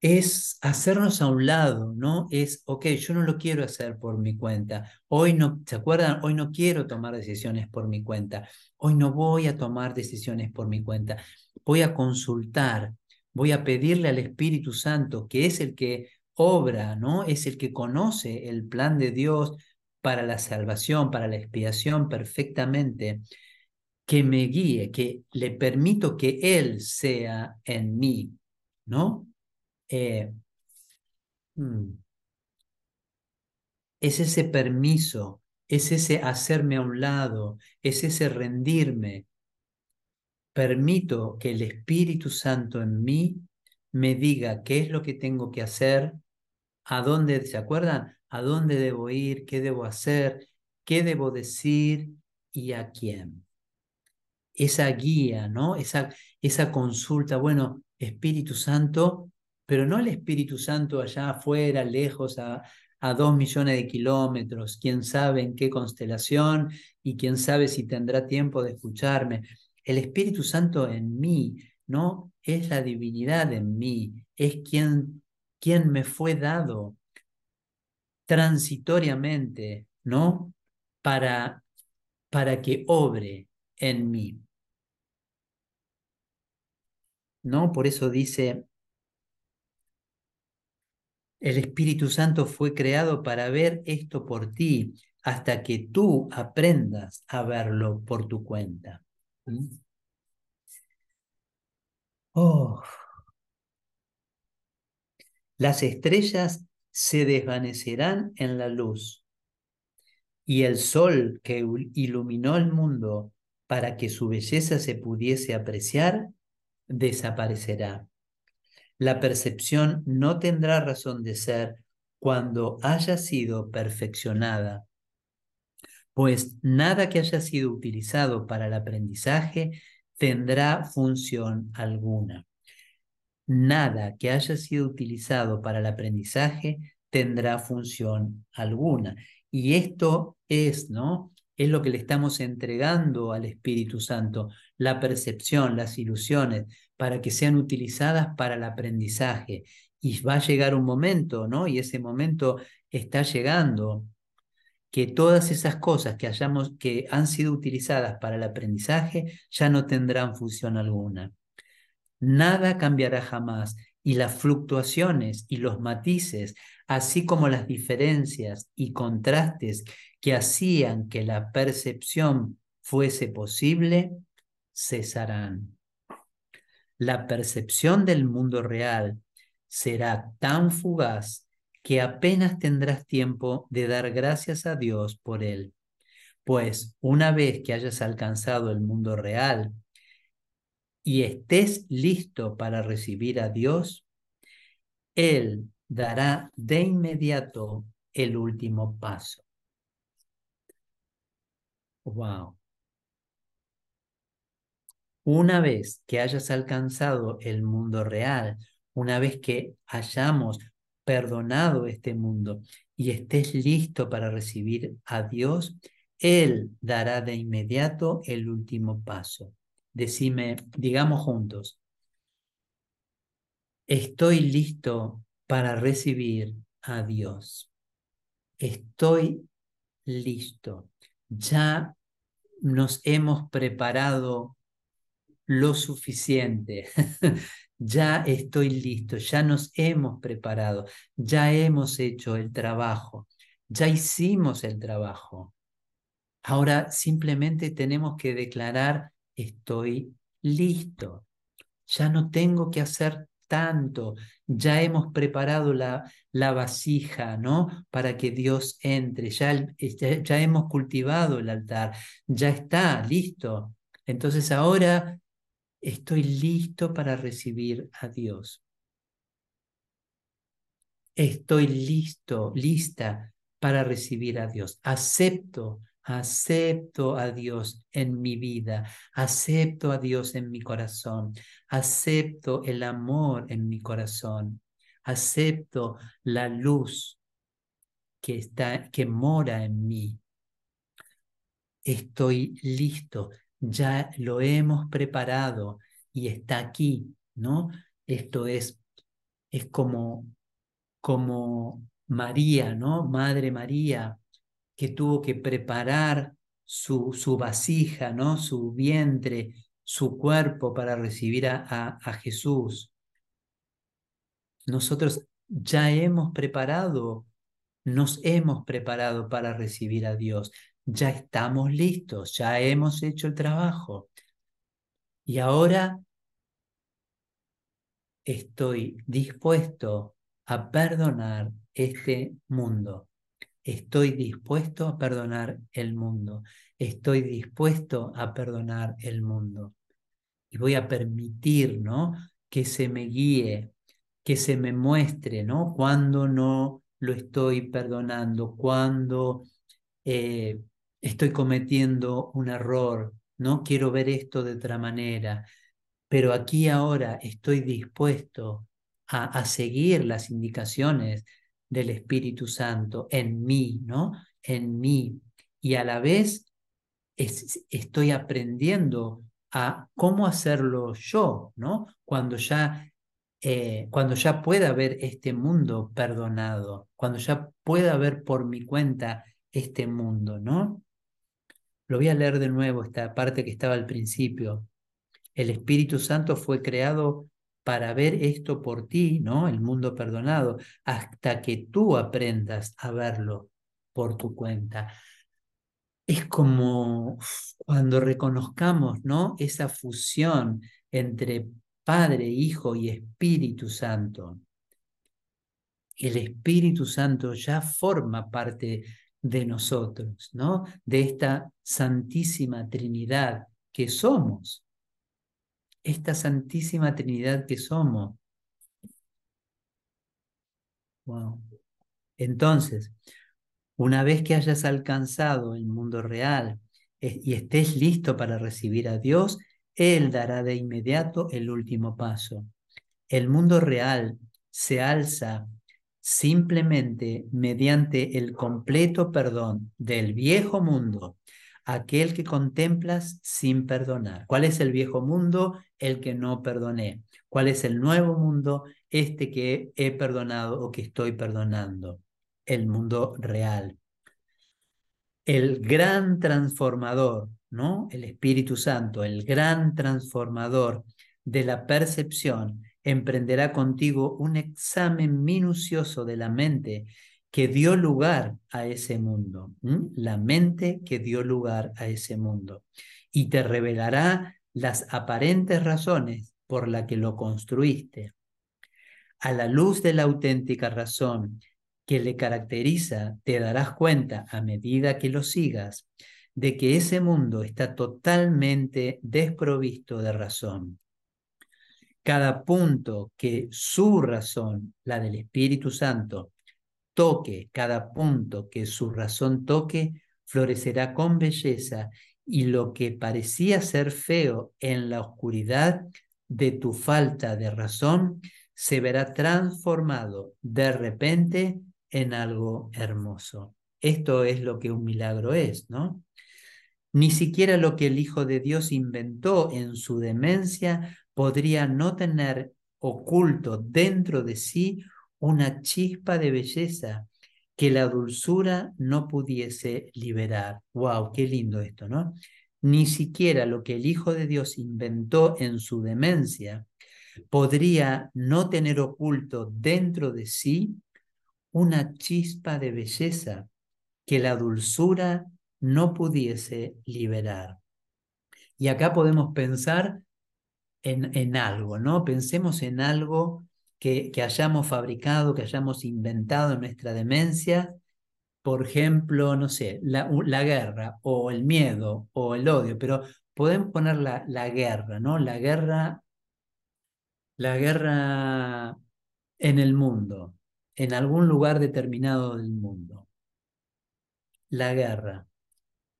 [0.00, 2.26] es hacernos a un lado, ¿no?
[2.32, 4.90] Es, ok, yo no lo quiero hacer por mi cuenta.
[5.06, 6.18] Hoy no, ¿se acuerdan?
[6.24, 8.48] Hoy no quiero tomar decisiones por mi cuenta.
[8.78, 11.16] Hoy no voy a tomar decisiones por mi cuenta.
[11.64, 12.94] Voy a consultar,
[13.32, 17.22] voy a pedirle al Espíritu Santo, que es el que obra, ¿no?
[17.22, 19.52] Es el que conoce el plan de Dios
[20.00, 23.22] para la salvación, para la expiación perfectamente
[24.06, 28.30] que me guíe, que le permito que Él sea en mí,
[28.86, 29.26] ¿no?
[29.88, 30.32] Eh,
[31.56, 31.90] mm,
[34.00, 39.26] es ese permiso, es ese hacerme a un lado, es ese rendirme.
[40.52, 43.40] Permito que el Espíritu Santo en mí
[43.92, 46.12] me diga qué es lo que tengo que hacer,
[46.84, 48.16] a dónde, ¿se acuerdan?
[48.28, 50.48] A dónde debo ir, qué debo hacer,
[50.84, 52.10] qué debo decir
[52.52, 53.43] y a quién
[54.54, 55.76] esa guía, ¿no?
[55.76, 59.30] Esa, esa consulta, bueno, Espíritu Santo,
[59.66, 62.62] pero no el Espíritu Santo allá afuera, lejos, a,
[63.00, 66.70] a dos millones de kilómetros, quién sabe en qué constelación
[67.02, 69.42] y quién sabe si tendrá tiempo de escucharme.
[69.84, 71.56] El Espíritu Santo en mí,
[71.86, 72.32] ¿no?
[72.42, 75.22] Es la divinidad en mí, es quien,
[75.60, 76.96] quien me fue dado
[78.24, 80.54] transitoriamente, ¿no?
[81.02, 81.62] Para,
[82.30, 84.43] para que obre en mí.
[87.44, 87.70] ¿No?
[87.72, 88.64] Por eso dice,
[91.40, 97.42] el Espíritu Santo fue creado para ver esto por ti, hasta que tú aprendas a
[97.42, 99.02] verlo por tu cuenta.
[99.46, 99.66] ¿Mm?
[102.32, 102.82] Oh.
[105.56, 109.24] Las estrellas se desvanecerán en la luz
[110.44, 111.64] y el sol que
[111.94, 113.32] iluminó el mundo
[113.66, 116.28] para que su belleza se pudiese apreciar
[116.88, 118.06] desaparecerá.
[118.98, 121.76] La percepción no tendrá razón de ser
[122.18, 124.86] cuando haya sido perfeccionada
[126.14, 129.82] pues nada que haya sido utilizado para el aprendizaje
[130.16, 132.46] tendrá función alguna.
[133.46, 136.78] Nada que haya sido utilizado para el aprendizaje
[137.10, 139.16] tendrá función alguna.
[139.50, 141.32] Y esto es, ¿no?
[141.56, 146.64] Es lo que le estamos entregando al Espíritu Santo, la percepción, las ilusiones,
[146.96, 149.64] para que sean utilizadas para el aprendizaje.
[150.00, 151.66] Y va a llegar un momento, ¿no?
[151.66, 152.58] Y ese momento
[152.90, 154.04] está llegando,
[154.94, 159.86] que todas esas cosas que, hayamos, que han sido utilizadas para el aprendizaje ya no
[159.86, 161.32] tendrán función alguna.
[162.20, 163.74] Nada cambiará jamás
[164.04, 166.54] y las fluctuaciones y los matices,
[166.86, 169.82] así como las diferencias y contrastes
[170.24, 174.16] que hacían que la percepción fuese posible,
[174.72, 175.76] cesarán.
[176.96, 179.20] La percepción del mundo real
[179.68, 181.46] será tan fugaz
[181.82, 185.74] que apenas tendrás tiempo de dar gracias a Dios por él.
[186.42, 189.74] Pues una vez que hayas alcanzado el mundo real,
[191.02, 194.06] y estés listo para recibir a Dios,
[195.14, 199.43] Él dará de inmediato el último paso.
[202.04, 202.56] Wow.
[205.24, 208.58] Una vez que hayas alcanzado el mundo real,
[208.92, 210.58] una vez que hayamos
[211.04, 212.60] perdonado este mundo
[212.96, 215.76] y estés listo para recibir a Dios,
[216.18, 219.52] Él dará de inmediato el último paso.
[219.92, 221.78] Decime, digamos juntos,
[223.86, 227.70] estoy listo para recibir a Dios.
[228.58, 229.48] Estoy
[230.04, 230.90] listo.
[231.28, 231.94] Ya
[232.60, 234.56] nos hemos preparado
[235.46, 236.88] lo suficiente.
[237.78, 243.28] ya estoy listo, ya nos hemos preparado, ya hemos hecho el trabajo,
[243.68, 245.54] ya hicimos el trabajo.
[246.42, 251.26] Ahora simplemente tenemos que declarar estoy listo.
[251.86, 254.14] Ya no tengo que hacer tanto.
[254.46, 257.86] Ya hemos preparado la, vasija, ¿no?
[257.90, 259.30] Para que Dios entre.
[259.30, 259.66] Ya,
[260.22, 261.96] ya hemos cultivado el altar.
[262.26, 263.74] Ya está listo.
[264.06, 265.18] Entonces ahora
[265.80, 268.62] estoy listo para recibir a Dios.
[271.14, 274.80] Estoy listo, lista para recibir a Dios.
[274.82, 281.32] Acepto Acepto a Dios en mi vida, acepto a Dios en mi corazón,
[281.68, 284.60] acepto el amor en mi corazón,
[285.04, 287.18] acepto la luz
[288.20, 290.18] que está que mora en mí.
[291.82, 293.30] Estoy listo,
[293.60, 295.78] ya lo hemos preparado
[296.12, 297.70] y está aquí, ¿no?
[298.06, 298.78] Esto es
[299.50, 300.26] es como
[301.00, 303.04] como María, ¿no?
[303.04, 304.18] Madre María
[304.76, 308.36] que tuvo que preparar su, su vasija, ¿no?
[308.36, 312.90] su vientre, su cuerpo para recibir a, a, Jesús.
[314.66, 317.26] Nosotros ya hemos preparado,
[317.84, 320.50] nos hemos preparado para recibir a Dios.
[320.86, 324.08] Ya estamos listos, ya hemos hecho el trabajo.
[325.26, 326.00] Y ahora
[328.24, 330.16] estoy dispuesto
[330.46, 333.08] a perdonar este mundo.
[333.64, 336.42] Estoy dispuesto a perdonar el mundo.
[336.78, 339.74] Estoy dispuesto a perdonar el mundo.
[340.50, 342.14] Y voy a permitir, ¿no?
[342.48, 343.72] Que se me guíe,
[344.22, 345.74] que se me muestre, ¿no?
[345.74, 349.44] Cuando no lo estoy perdonando, cuando
[350.04, 350.60] eh,
[351.00, 353.62] estoy cometiendo un error, ¿no?
[353.64, 355.46] Quiero ver esto de otra manera.
[356.08, 358.66] Pero aquí ahora estoy dispuesto
[359.08, 361.24] a, a seguir las indicaciones
[361.68, 364.12] del Espíritu Santo en mí, ¿no?
[364.42, 365.20] En mí.
[365.60, 366.52] Y a la vez
[367.16, 371.86] estoy aprendiendo a cómo hacerlo yo, ¿no?
[372.04, 372.92] Cuando ya,
[373.40, 379.24] eh, cuando ya pueda ver este mundo perdonado, cuando ya pueda ver por mi cuenta
[379.52, 380.82] este mundo, ¿no?
[381.86, 384.66] Lo voy a leer de nuevo, esta parte que estaba al principio.
[385.34, 387.28] El Espíritu Santo fue creado
[387.64, 389.48] para ver esto por ti, ¿no?
[389.48, 393.50] El mundo perdonado, hasta que tú aprendas a verlo
[393.92, 394.92] por tu cuenta.
[396.06, 397.18] Es como
[397.56, 399.34] cuando reconozcamos, ¿no?
[399.38, 400.60] Esa fusión
[400.90, 401.48] entre
[401.82, 404.38] Padre, Hijo y Espíritu Santo.
[405.96, 408.84] El Espíritu Santo ya forma parte
[409.22, 410.64] de nosotros, ¿no?
[410.84, 414.63] De esta santísima Trinidad que somos
[415.84, 418.16] esta Santísima Trinidad que somos.
[421.06, 421.40] Wow.
[422.18, 422.92] Entonces,
[423.76, 426.60] Una vez que hayas alcanzado el mundo real
[427.00, 429.38] y estés listo para recibir a Dios,
[429.74, 432.46] Él dará de inmediato el último paso.
[433.08, 434.18] El mundo real
[434.50, 435.48] se alza
[436.00, 441.18] simplemente mediante el completo perdón del viejo mundo,
[441.64, 444.26] aquel que contemplas sin perdonar.
[444.26, 445.58] ¿Cuál es el viejo mundo?
[445.78, 447.02] El que no perdoné.
[447.28, 448.64] ¿Cuál es el nuevo mundo?
[448.90, 452.00] Este que he perdonado o que estoy perdonando.
[452.46, 453.78] El mundo real.
[455.24, 457.88] El gran transformador, ¿no?
[457.90, 460.84] El Espíritu Santo, el gran transformador
[461.24, 466.86] de la percepción emprenderá contigo un examen minucioso de la mente
[467.34, 469.50] que dio lugar a ese mundo,
[469.96, 472.62] la mente que dio lugar a ese mundo,
[473.10, 478.12] y te revelará las aparentes razones por las que lo construiste.
[479.18, 481.40] A la luz de la auténtica razón
[481.84, 485.88] que le caracteriza, te darás cuenta a medida que lo sigas
[486.36, 490.78] de que ese mundo está totalmente desprovisto de razón.
[492.04, 496.30] Cada punto que su razón, la del Espíritu Santo,
[496.94, 499.92] toque, cada punto que su razón toque,
[500.24, 501.90] florecerá con belleza
[502.26, 505.82] y lo que parecía ser feo en la oscuridad
[506.28, 508.22] de tu falta de razón
[508.54, 513.54] se verá transformado de repente en algo hermoso.
[513.80, 516.02] Esto es lo que un milagro es, ¿no?
[516.92, 522.52] Ni siquiera lo que el Hijo de Dios inventó en su demencia podría no tener
[522.78, 524.84] oculto dentro de sí
[525.24, 527.06] una chispa de belleza
[527.56, 530.60] que la dulzura no pudiese liberar.
[530.72, 531.12] ¡Wow!
[531.12, 532.14] ¡Qué lindo esto, ¿no?
[532.62, 536.66] Ni siquiera lo que el Hijo de Dios inventó en su demencia
[537.30, 540.76] podría no tener oculto dentro de sí
[541.52, 543.48] una chispa de belleza
[544.04, 545.26] que la dulzura
[545.60, 547.58] no pudiese liberar.
[548.58, 550.00] Y acá podemos pensar
[550.82, 552.04] en, algo, ¿no?
[552.04, 553.46] Pensemos en algo
[553.84, 557.76] que, hayamos fabricado, que hayamos inventado en nuestra demencia,
[558.40, 563.02] por ejemplo, no sé, la, la guerra o el miedo o el odio, pero
[563.34, 565.18] podemos poner la, la guerra, ¿no?
[565.18, 566.02] La guerra,
[567.36, 568.78] la guerra
[569.38, 570.34] en el mundo,
[570.76, 573.06] en algún lugar determinado del mundo.
[574.48, 575.26] La guerra.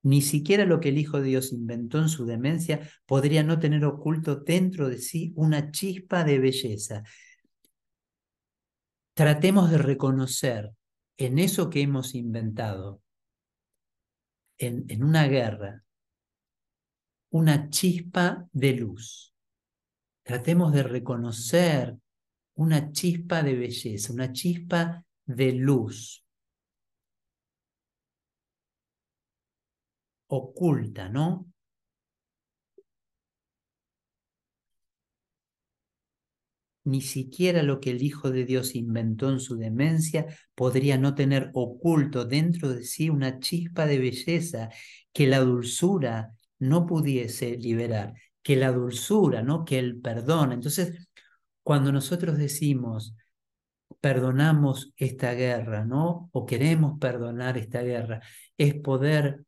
[0.03, 3.85] Ni siquiera lo que el Hijo de Dios inventó en su demencia podría no tener
[3.85, 7.03] oculto dentro de sí una chispa de belleza.
[9.15, 10.73] Tratemos de reconocer
[11.17, 13.01] en eso que hemos inventado,
[14.59, 15.85] en, en una guerra,
[17.31, 19.33] una chispa de luz.
[20.25, 21.97] Tratemos de reconocer
[22.55, 26.25] una chispa de belleza, una chispa de luz
[30.27, 31.54] oculta, ¿no?
[36.85, 41.51] Ni siquiera lo que el Hijo de Dios inventó en su demencia podría no tener
[41.55, 44.69] oculto dentro de sí una chispa de belleza
[45.13, 49.65] que la dulzura no pudiese liberar, que la dulzura, ¿no?
[49.65, 50.53] Que el perdón.
[50.53, 51.09] Entonces,
[51.63, 53.15] cuando nosotros decimos,
[54.01, 56.29] perdonamos esta guerra, ¿no?
[56.33, 58.21] O queremos perdonar esta guerra,
[58.59, 59.45] es poder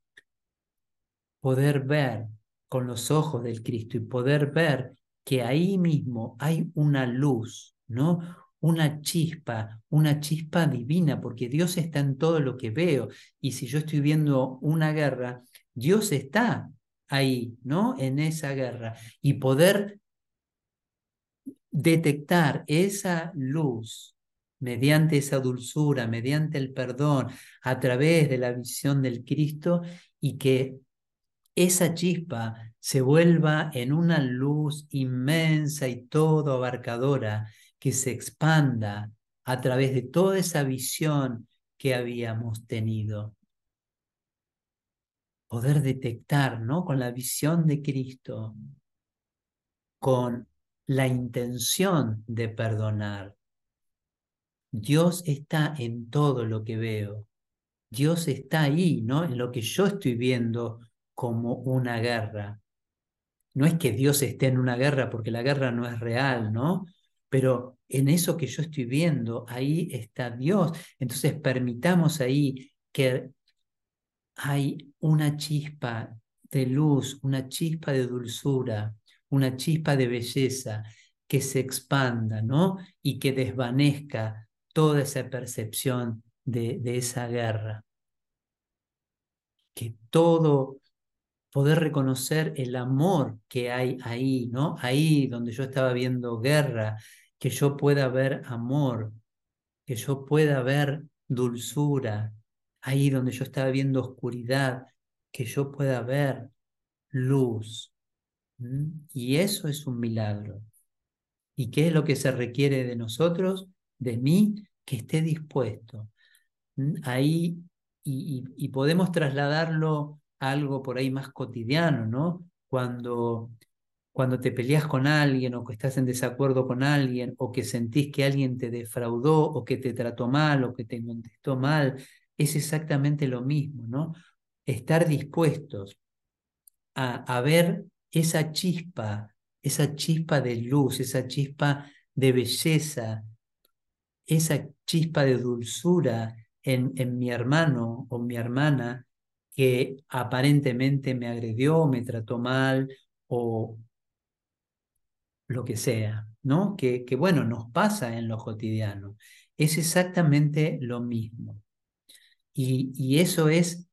[1.46, 2.26] poder ver
[2.68, 4.96] con los ojos del Cristo y poder ver
[5.26, 8.20] que ahí mismo hay una luz, ¿no?
[8.60, 13.08] Una chispa, una chispa divina, porque Dios está en todo lo que veo.
[13.40, 15.42] Y si yo estoy viendo una guerra,
[15.74, 16.70] Dios está
[17.08, 17.96] ahí, ¿no?
[17.98, 18.94] En esa guerra.
[19.20, 19.98] Y poder
[21.72, 24.14] detectar esa luz
[24.60, 27.30] mediante esa dulzura, mediante el perdón,
[27.62, 29.82] a través de la visión del Cristo
[30.20, 30.78] y que
[31.56, 39.10] esa chispa se vuelva en una luz inmensa y todo abarcadora que se expanda
[39.44, 41.48] a través de toda esa visión
[41.78, 43.34] que habíamos tenido.
[45.48, 46.84] Poder detectar, ¿no?
[46.84, 48.54] Con la visión de Cristo,
[49.98, 50.46] con
[50.86, 53.34] la intención de perdonar.
[54.70, 57.26] Dios está en todo lo que veo.
[57.88, 59.24] Dios está ahí, ¿no?
[59.24, 60.80] En lo que yo estoy viendo
[61.16, 62.60] como una guerra.
[63.54, 66.86] No es que Dios esté en una guerra porque la guerra no es real, ¿no?
[67.28, 70.72] Pero en eso que yo estoy viendo, ahí está Dios.
[70.98, 73.30] Entonces permitamos ahí que
[74.36, 78.94] hay una chispa de luz, una chispa de dulzura,
[79.30, 80.82] una chispa de belleza
[81.26, 82.76] que se expanda, ¿no?
[83.02, 87.84] Y que desvanezca toda esa percepción de, de esa guerra.
[89.74, 90.80] que todo,
[91.56, 94.76] poder reconocer el amor que hay ahí, ¿no?
[94.80, 96.98] Ahí donde yo estaba viendo guerra,
[97.38, 99.14] que yo pueda ver amor,
[99.86, 102.34] que yo pueda ver dulzura,
[102.82, 104.84] ahí donde yo estaba viendo oscuridad,
[105.32, 106.50] que yo pueda ver
[107.08, 107.94] luz.
[109.14, 110.60] Y eso es un milagro.
[111.54, 113.66] ¿Y qué es lo que se requiere de nosotros,
[113.98, 114.62] de mí?
[114.84, 116.10] Que esté dispuesto.
[117.02, 117.62] Ahí,
[118.04, 122.44] y, podemos trasladarlo algo por ahí más cotidiano, ¿no?
[122.68, 123.50] Cuando,
[124.12, 128.12] cuando te peleas con alguien o que estás en desacuerdo con alguien o que sentís
[128.12, 131.96] que alguien te defraudó o que te trató mal o que te contestó mal,
[132.36, 134.14] es exactamente lo mismo, ¿no?
[134.66, 135.96] Estar dispuestos
[136.94, 139.36] a, a ver esa chispa
[139.66, 143.24] esa chispa de luz, esa chispa de belleza,
[144.24, 149.05] esa chispa de dulzura en, en mi hermano o mi hermana
[149.56, 152.88] que aparentemente me agredió, me trató mal
[153.28, 153.78] o
[155.48, 156.76] lo que sea, ¿no?
[156.76, 159.16] Que, que bueno, nos pasa en lo cotidiano.
[159.56, 161.60] Es exactamente lo mismo.
[162.54, 163.88] Y, y eso es,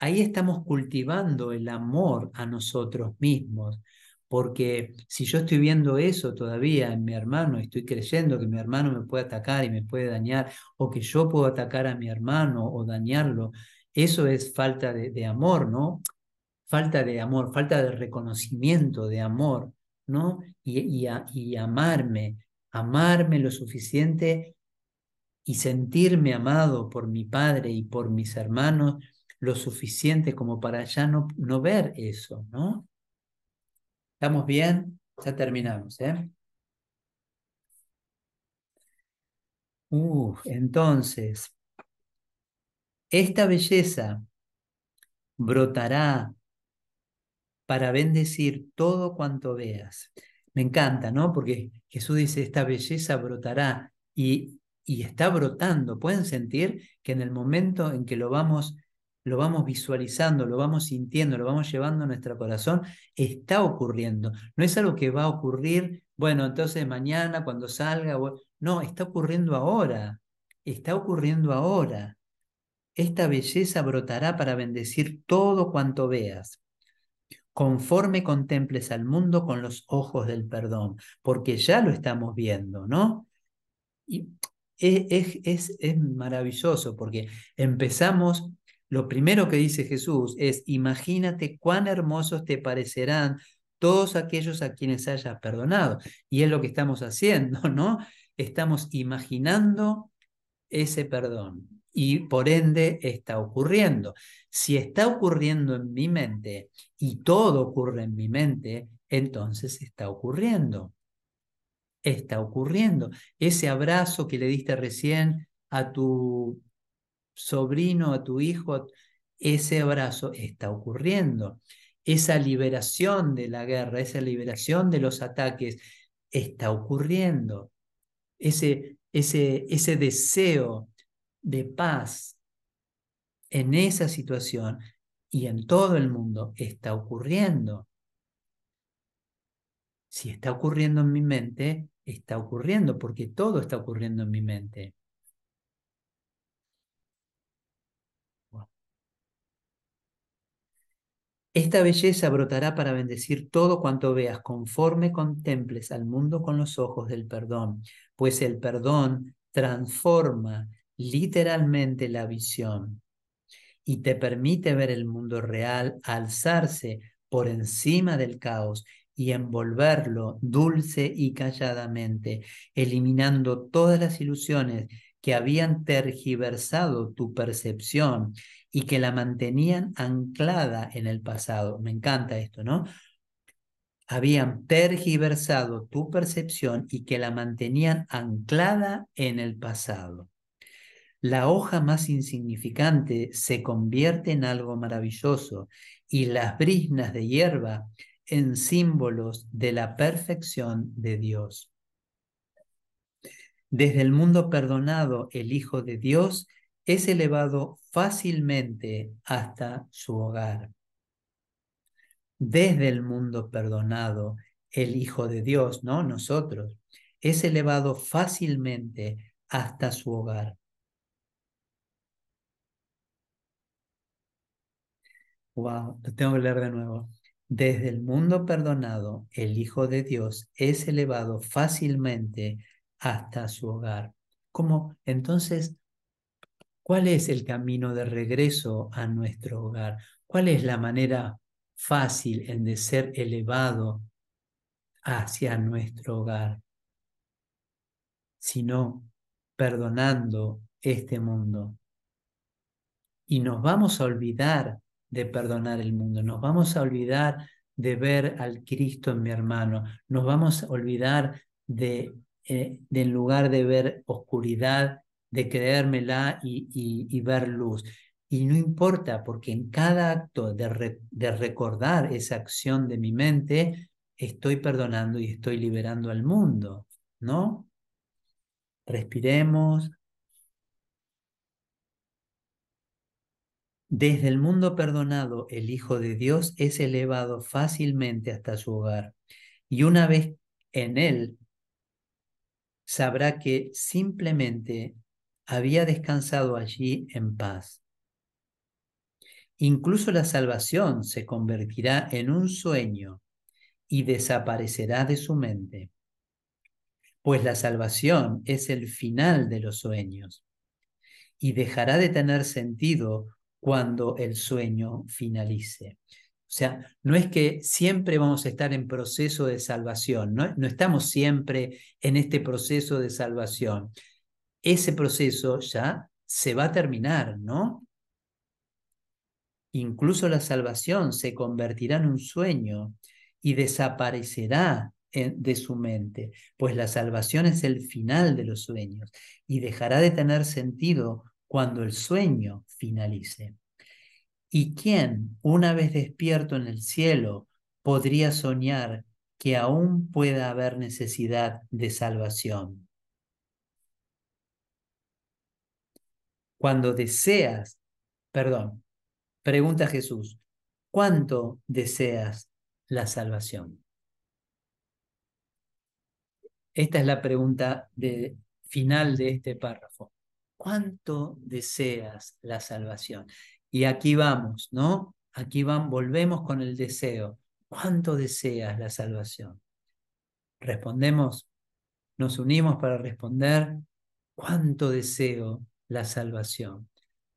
[0.00, 3.80] ahí estamos cultivando el amor a nosotros mismos,
[4.28, 8.92] porque si yo estoy viendo eso todavía en mi hermano, estoy creyendo que mi hermano
[8.92, 12.66] me puede atacar y me puede dañar, o que yo puedo atacar a mi hermano
[12.66, 13.52] o dañarlo,
[13.96, 16.02] eso es falta de, amor, ¿no?
[16.66, 19.72] Falta de amor, falta de reconocimiento de amor,
[20.06, 20.42] ¿no?
[20.62, 21.06] Y,
[21.56, 22.38] amarme,
[22.72, 24.54] amarme lo suficiente
[25.44, 28.96] y sentirme amado por mi padre y por mis hermanos
[29.38, 32.86] lo suficiente como para ya no, no ver eso, ¿no?
[34.14, 35.00] ¿Estamos bien?
[35.24, 36.28] Ya terminamos, ¿eh?
[40.44, 41.55] entonces,
[43.10, 44.22] esta belleza
[45.36, 46.34] brotará
[47.66, 50.12] para bendecir todo cuanto veas.
[50.54, 51.32] Me encanta, ¿no?
[51.32, 55.98] Porque Jesús dice, esta belleza brotará y, y está brotando.
[55.98, 58.76] Pueden sentir que en el momento en que lo vamos
[59.26, 62.82] lo vamos visualizando, lo vamos sintiendo, lo vamos llevando a nuestro corazón,
[63.16, 64.30] está ocurriendo.
[64.54, 68.16] No es algo que va a ocurrir, bueno, entonces mañana cuando salga,
[68.60, 70.20] no, está ocurriendo ahora,
[70.64, 72.16] está ocurriendo ahora.
[72.96, 76.62] Esta belleza brotará para bendecir todo cuanto veas,
[77.52, 83.28] conforme contemples al mundo con los ojos del perdón, porque ya lo estamos viendo, ¿no?
[84.06, 84.28] Y
[84.78, 88.50] es, es, es maravilloso porque empezamos
[88.88, 93.38] lo primero que dice Jesús es, imagínate cuán hermosos te parecerán
[93.78, 95.98] todos aquellos a quienes hayas perdonado.
[96.30, 97.98] Y es lo que estamos haciendo, ¿no?
[98.36, 100.10] Estamos imaginando
[100.70, 104.12] ese perdón y por ende está ocurriendo.
[104.50, 106.68] Si está ocurriendo en mi mente
[106.98, 110.92] y todo ocurre en mi mente, entonces está ocurriendo.
[112.02, 113.08] Está ocurriendo.
[113.38, 116.62] Ese abrazo que le diste recién a tu
[117.32, 118.88] sobrino, a tu hijo,
[119.38, 121.60] ese abrazo está ocurriendo.
[122.04, 125.78] Esa liberación de la guerra, esa liberación de los ataques
[126.30, 127.70] está ocurriendo.
[128.38, 130.90] Ese, ese, ese deseo
[131.46, 132.36] de paz
[133.50, 134.80] en esa situación
[135.30, 137.86] y en todo el mundo está ocurriendo.
[140.08, 144.94] Si está ocurriendo en mi mente, está ocurriendo porque todo está ocurriendo en mi mente.
[151.54, 157.08] Esta belleza brotará para bendecir todo cuanto veas, conforme contemples al mundo con los ojos
[157.08, 157.82] del perdón,
[158.16, 163.02] pues el perdón transforma literalmente la visión
[163.84, 168.84] y te permite ver el mundo real alzarse por encima del caos
[169.14, 172.44] y envolverlo dulce y calladamente,
[172.74, 174.88] eliminando todas las ilusiones
[175.20, 178.34] que habían tergiversado tu percepción
[178.70, 181.78] y que la mantenían anclada en el pasado.
[181.78, 182.84] Me encanta esto, ¿no?
[184.08, 190.28] Habían tergiversado tu percepción y que la mantenían anclada en el pasado.
[191.20, 195.68] La hoja más insignificante se convierte en algo maravilloso
[196.08, 197.88] y las brisnas de hierba
[198.26, 201.70] en símbolos de la perfección de Dios.
[203.70, 206.46] Desde el mundo perdonado, el Hijo de Dios
[206.84, 210.70] es elevado fácilmente hasta su hogar.
[212.38, 214.36] Desde el mundo perdonado,
[214.70, 216.02] el Hijo de Dios, ¿no?
[216.02, 216.72] Nosotros,
[217.20, 220.56] es elevado fácilmente hasta su hogar.
[225.56, 227.08] Wow, lo tengo que leer de nuevo.
[227.48, 232.58] Desde el mundo perdonado, el Hijo de Dios es elevado fácilmente
[232.98, 234.12] hasta su hogar.
[234.52, 234.96] ¿Cómo?
[235.06, 235.74] Entonces,
[236.82, 239.96] ¿cuál es el camino de regreso a nuestro hogar?
[240.26, 241.38] ¿Cuál es la manera
[241.74, 244.02] fácil en de ser elevado
[245.04, 246.60] hacia nuestro hogar?
[248.38, 249.02] Sino
[249.56, 251.78] perdonando este mundo.
[253.26, 254.80] Y nos vamos a olvidar
[255.10, 259.84] de perdonar el mundo, nos vamos a olvidar de ver al Cristo en mi hermano,
[260.08, 265.00] nos vamos a olvidar de, eh, en lugar de ver oscuridad,
[265.30, 266.68] de creérmela y,
[267.10, 267.84] y, ver luz.
[268.28, 273.90] Y no importa, porque en cada acto de, de recordar esa acción de mi mente,
[274.16, 276.86] estoy perdonando y estoy liberando al mundo,
[277.20, 277.68] ¿no?
[278.86, 279.90] Respiremos,
[283.88, 289.14] Desde el mundo perdonado, el Hijo de Dios es elevado fácilmente hasta su hogar.
[289.68, 290.34] Y una vez
[290.72, 291.38] en él,
[292.84, 294.96] sabrá que simplemente
[295.46, 297.82] había descansado allí en paz.
[299.58, 303.22] Incluso la salvación se convertirá en un sueño
[303.88, 305.90] y desaparecerá de su mente,
[307.22, 310.44] pues la salvación es el final de los sueños
[311.38, 315.98] y dejará de tener sentido cuando el sueño finalice.
[316.08, 320.66] O sea, no es que siempre vamos a estar en proceso de salvación, no, no
[320.66, 323.92] estamos siempre en este proceso de salvación.
[324.62, 327.86] Ese proceso ya se va a terminar, ¿no?
[329.72, 332.94] Incluso la salvación se convertirá en un sueño
[333.42, 339.10] y desaparecerá de su mente, pues la salvación es el final de los sueños
[339.46, 343.54] y dejará de tener sentido cuando el sueño finalice.
[344.50, 347.48] ¿Y quién, una vez despierto en el cielo,
[347.82, 349.04] podría soñar
[349.38, 352.88] que aún pueda haber necesidad de salvación?
[356.58, 357.78] Cuando deseas,
[358.32, 358.82] perdón,
[359.42, 360.38] pregunta Jesús,
[360.90, 362.48] ¿cuánto deseas
[362.88, 363.84] la salvación?
[366.72, 370.12] Esta es la pregunta de, final de este párrafo.
[370.56, 373.26] ¿Cuánto deseas la salvación?
[373.70, 375.14] Y aquí vamos, ¿no?
[375.32, 377.38] Aquí van, volvemos con el deseo.
[377.68, 379.60] ¿Cuánto deseas la salvación?
[380.60, 381.46] Respondemos,
[382.16, 383.76] nos unimos para responder,
[384.34, 386.88] ¿cuánto deseo la salvación?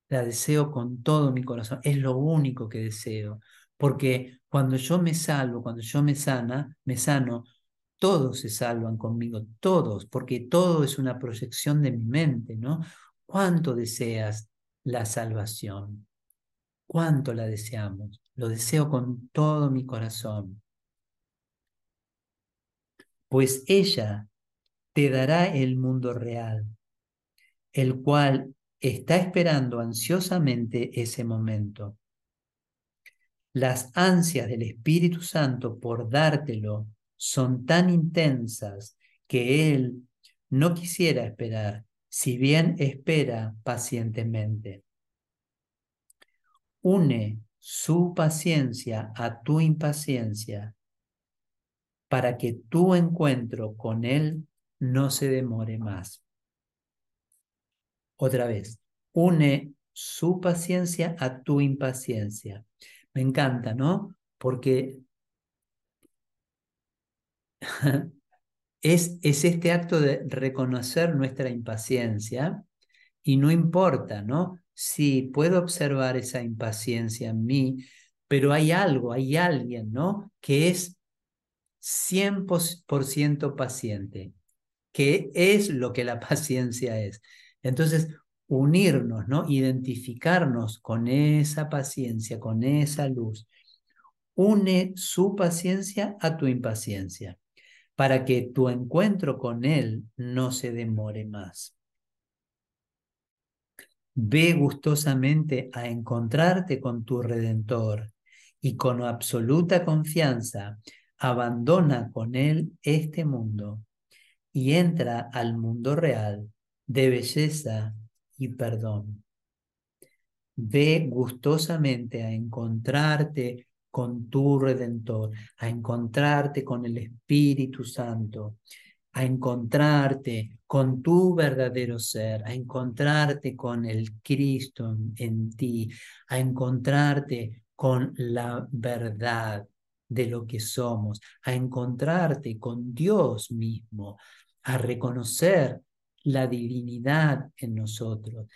[0.08, 3.42] La deseo con todo mi corazón, es lo único que deseo,
[3.78, 7.44] porque cuando yo me salvo, cuando yo me sana, me sano,
[7.98, 12.82] todos se salvan conmigo, todos, porque todo es una proyección de mi mente, ¿no?
[13.30, 14.50] ¿Cuánto deseas
[14.84, 16.08] la salvación?
[16.88, 18.24] ¿Cuánto la deseamos?
[18.34, 20.64] Lo deseo con todo mi corazón.
[23.28, 24.28] Pues ella
[24.94, 26.66] te dará el mundo real,
[27.72, 32.00] el cual está esperando ansiosamente ese momento.
[33.54, 40.08] Las ansias del Espíritu Santo por dártelo son tan intensas que Él
[40.50, 44.84] no quisiera esperar, si bien espera pacientemente.
[46.82, 50.76] Une su paciencia a tu impaciencia
[52.08, 54.48] para que tu encuentro con Él
[54.80, 56.24] no se demore más.
[58.18, 58.80] Otra vez,
[59.14, 62.66] une su paciencia a tu impaciencia.
[63.14, 64.16] Me encanta, ¿no?
[64.38, 65.00] Porque
[68.82, 72.64] es, es este acto de reconocer nuestra impaciencia
[73.24, 74.60] y no importa, ¿no?
[74.74, 77.86] Sí, puedo observar esa impaciencia en mí,
[78.28, 80.32] pero hay algo, hay alguien, ¿no?
[80.40, 80.98] Que es
[81.80, 84.34] 100% paciente,
[84.92, 87.22] que es lo que la paciencia es.
[87.62, 88.08] Entonces,
[88.48, 89.46] unirnos, ¿no?
[89.48, 93.48] Identificarnos con esa paciencia, con esa luz.
[94.36, 97.38] Une su paciencia a tu impaciencia
[98.00, 101.76] para que tu encuentro con Él no se demore más.
[104.14, 108.10] Ve gustosamente a encontrarte con tu Redentor
[108.62, 110.80] y con absoluta confianza
[111.18, 113.82] abandona con Él este mundo
[114.54, 116.50] y entra al mundo real
[116.86, 117.94] de belleza
[118.38, 119.26] y perdón.
[120.56, 128.58] Ve gustosamente a encontrarte con tu Redentor, a encontrarte con el Espíritu Santo,
[129.14, 135.90] a encontrarte con tu verdadero ser, a encontrarte con el Cristo en, ti,
[136.28, 139.68] a encontrarte con la verdad
[140.08, 144.18] de lo que somos, a encontrarte con Dios mismo,
[144.64, 145.82] a reconocer
[146.24, 148.48] la divinidad en nosotros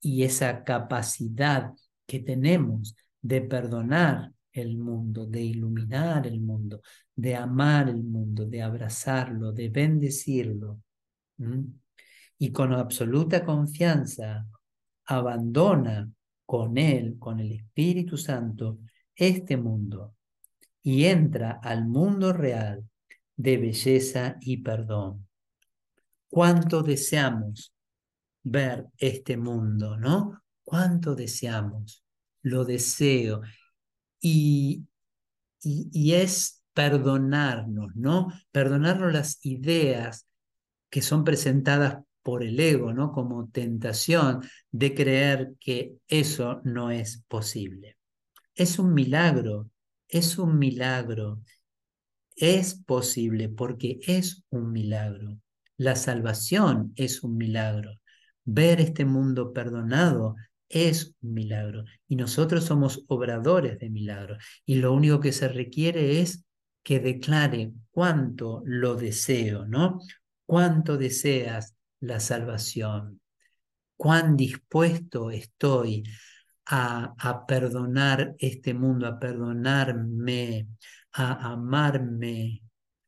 [0.00, 1.72] y esa capacidad
[2.06, 6.80] que tenemos de perdonar el mundo, de iluminar el mundo,
[7.14, 10.80] de amar el mundo, de abrazarlo, de bendecirlo.
[12.38, 14.46] Y con absoluta confianza
[15.06, 16.10] abandona
[16.44, 18.78] con Él, con el Espíritu Santo,
[19.14, 20.14] este mundo
[20.82, 22.88] y entra al mundo real
[23.36, 25.26] de belleza y perdón.
[26.28, 27.74] ¿Cuánto deseamos
[28.42, 30.42] ver este mundo, no?
[30.62, 32.04] ¿Cuánto deseamos?
[32.42, 33.42] Lo deseo.
[34.20, 34.86] Y,
[35.62, 38.28] y, es perdonarnos, ¿no?
[38.52, 40.26] Perdonarnos las ideas
[40.90, 43.12] que son presentadas por el ego, ¿no?
[43.12, 47.96] Como tentación de creer que eso no es posible.
[48.54, 49.70] Es un milagro,
[50.08, 51.40] es un milagro.
[52.36, 55.38] Es posible porque es un milagro.
[55.76, 57.98] La salvación es un milagro.
[58.44, 60.36] Ver este mundo perdonado
[60.70, 61.84] es un milagro.
[62.08, 64.42] Y nosotros somos obradores de milagros.
[64.64, 66.44] Y lo único que se requiere es
[66.82, 70.00] que declare cuánto lo deseo, ¿no?
[70.46, 73.20] Cuánto deseas la salvación.
[73.96, 76.04] Cuán dispuesto estoy
[76.66, 80.68] a, a perdonar este mundo, a perdonarme,
[81.12, 82.62] a amarme,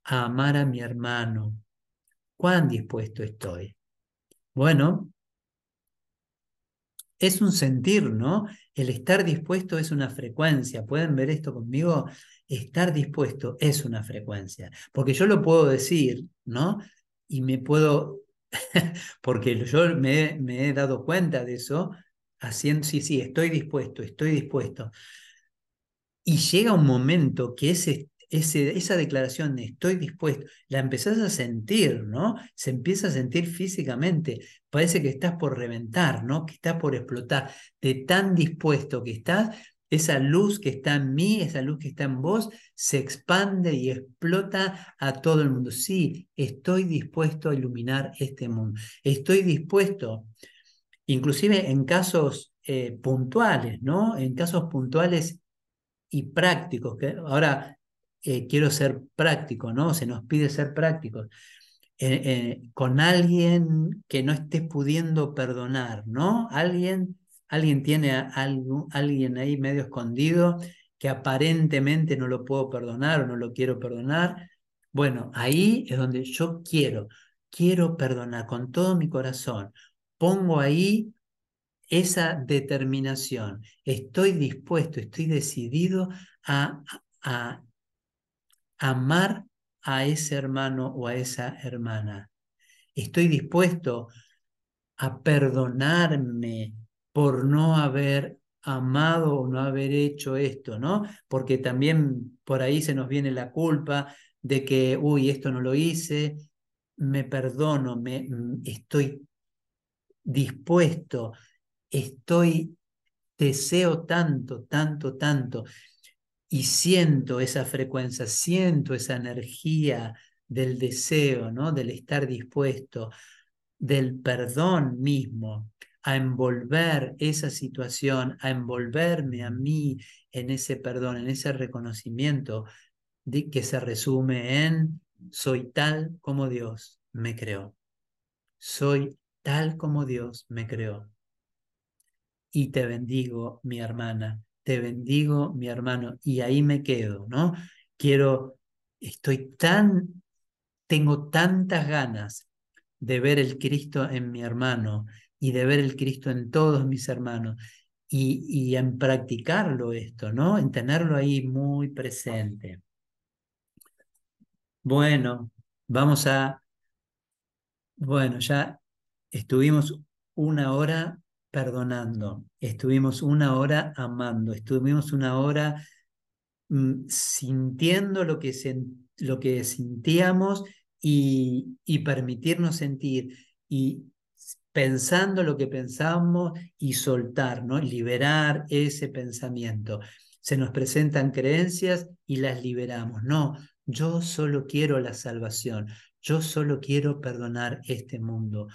[0.04, 1.56] a amar a mi hermano.
[2.36, 3.74] Cuán dispuesto estoy.
[4.52, 5.11] Bueno,
[7.26, 8.46] es un sentir, ¿no?
[8.74, 10.84] El estar dispuesto es una frecuencia.
[10.84, 12.08] ¿Pueden ver esto conmigo?
[12.48, 14.70] Estar dispuesto es una frecuencia.
[14.92, 16.78] Porque yo lo puedo decir, ¿no?
[17.28, 18.20] Y me puedo,
[19.22, 21.92] porque yo me, he dado cuenta de eso,
[22.40, 24.90] haciendo, sí, sí, estoy dispuesto, estoy dispuesto.
[26.24, 32.04] Y llega un momento que ese esa declaración de estoy dispuesto, la empezás a sentir,
[32.04, 32.36] ¿no?
[32.54, 34.40] Se empieza a sentir físicamente.
[34.70, 36.46] Parece que estás por reventar, ¿no?
[36.46, 37.50] Que estás por explotar.
[37.80, 39.54] De tan dispuesto que estás,
[39.90, 43.90] esa luz que está en mí, esa luz que está en vos, se expande y
[43.90, 45.70] explota a todo el mundo.
[45.70, 48.80] Sí, estoy dispuesto a iluminar este mundo.
[49.04, 50.24] Estoy dispuesto,
[51.04, 54.16] inclusive en casos eh, puntuales, ¿no?
[54.16, 55.38] En casos puntuales
[56.08, 56.96] y prácticos.
[56.96, 57.76] Que ahora
[58.22, 59.94] eh, quiero ser práctico, ¿no?
[59.94, 61.28] Se nos pide ser prácticos.
[61.98, 66.48] Eh, eh, con alguien que no esté pudiendo perdonar, ¿no?
[66.50, 67.18] Alguien,
[67.48, 68.32] alguien tiene a,
[68.90, 70.58] alguien ahí medio escondido
[70.98, 74.50] que aparentemente no lo puedo perdonar o no lo quiero perdonar.
[74.92, 77.08] Bueno, ahí es donde yo quiero,
[77.50, 79.72] quiero perdonar con todo mi corazón.
[80.18, 81.14] Pongo ahí
[81.88, 83.62] esa determinación.
[83.84, 86.08] Estoy dispuesto, estoy decidido
[86.44, 86.82] a
[88.82, 89.44] amar
[89.82, 92.30] a ese hermano o a esa hermana.
[92.94, 94.08] Estoy dispuesto
[94.96, 96.74] a perdonarme
[97.12, 101.04] por no haber amado o no haber hecho esto, ¿no?
[101.28, 105.74] Porque también por ahí se nos viene la culpa de que, uy, esto no lo
[105.74, 106.36] hice,
[106.96, 108.26] me perdono, me,
[108.64, 109.26] estoy
[110.24, 111.32] dispuesto,
[111.88, 112.76] estoy,
[113.38, 115.64] deseo tanto, tanto, tanto
[116.52, 120.12] y siento esa frecuencia, siento esa energía
[120.46, 121.72] del deseo, ¿no?
[121.72, 123.10] Del estar dispuesto,
[123.78, 125.70] del perdón mismo,
[126.02, 129.96] a envolver esa situación, a envolverme a mí
[130.30, 132.66] en ese perdón, en ese reconocimiento
[133.24, 135.00] de, que se resume en
[135.30, 137.74] soy tal como Dios me creó.
[138.58, 141.08] Soy tal como Dios me creó.
[142.50, 147.54] Y te bendigo, mi hermana, te bendigo, mi hermano, y ahí me quedo, ¿no?
[147.96, 148.58] Quiero,
[149.00, 150.22] estoy tan,
[150.86, 152.48] tengo tantas ganas
[153.00, 155.06] de ver el Cristo en mi hermano
[155.40, 157.56] y de ver el Cristo en todos mis hermanos
[158.08, 160.58] y, y en practicarlo esto, ¿no?
[160.58, 162.80] En tenerlo ahí muy presente.
[164.84, 165.50] Bueno,
[165.88, 166.62] vamos a,
[167.96, 168.80] bueno, ya
[169.30, 169.98] estuvimos
[170.34, 171.18] una hora
[171.52, 175.86] perdonando, estuvimos una hora amando, estuvimos una hora
[176.68, 178.52] mm, sintiendo lo que,
[179.18, 180.64] lo que sentíamos
[181.00, 183.36] y, y permitirnos sentir
[183.68, 184.06] y
[184.72, 187.78] pensando lo que pensamos y soltar, ¿no?
[187.78, 190.00] liberar ese pensamiento.
[190.40, 193.22] Se nos presentan creencias y las liberamos.
[193.24, 195.88] No, yo solo quiero la salvación,
[196.22, 198.68] yo solo quiero perdonar este mundo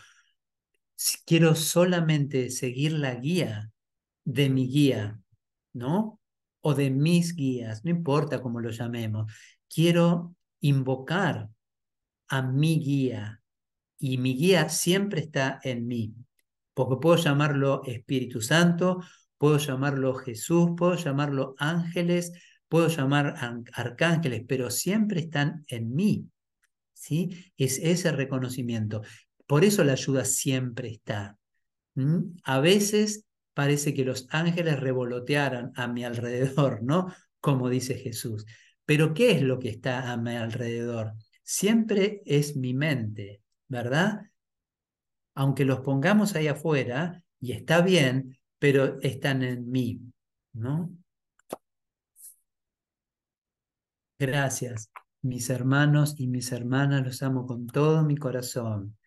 [1.25, 3.71] quiero solamente seguir la guía
[4.25, 5.19] de mi guía,
[5.73, 6.19] ¿no?
[6.67, 9.31] o de mis guías, no importa cómo lo llamemos.
[9.69, 11.49] Quiero invocar
[12.27, 13.41] a mi guía
[13.97, 16.13] y mi guía siempre está en mí,
[16.73, 19.01] porque puedo llamarlo Espíritu Santo,
[19.37, 22.33] puedo llamarlo Jesús, puedo llamarlo ángeles,
[22.67, 23.35] puedo llamar
[23.71, 26.27] arcángeles, pero siempre están en mí.
[26.91, 27.53] ¿sí?
[27.55, 29.03] Es ese reconocimiento.
[29.47, 31.37] Por eso la ayuda siempre está.
[32.43, 37.07] A veces parece que los ángeles revolotearan a mi alrededor, ¿no?
[37.39, 38.45] Como dice Jesús.
[38.85, 41.13] Pero ¿qué es lo que está a mi alrededor?
[41.43, 44.21] Siempre es mi mente, ¿verdad?
[45.33, 50.01] Aunque los pongamos ahí afuera, y está bien, pero están en mí,
[50.53, 50.91] ¿no?
[54.19, 54.89] Gracias,
[55.21, 58.97] mis hermanos y mis hermanas, los amo con todo mi corazón.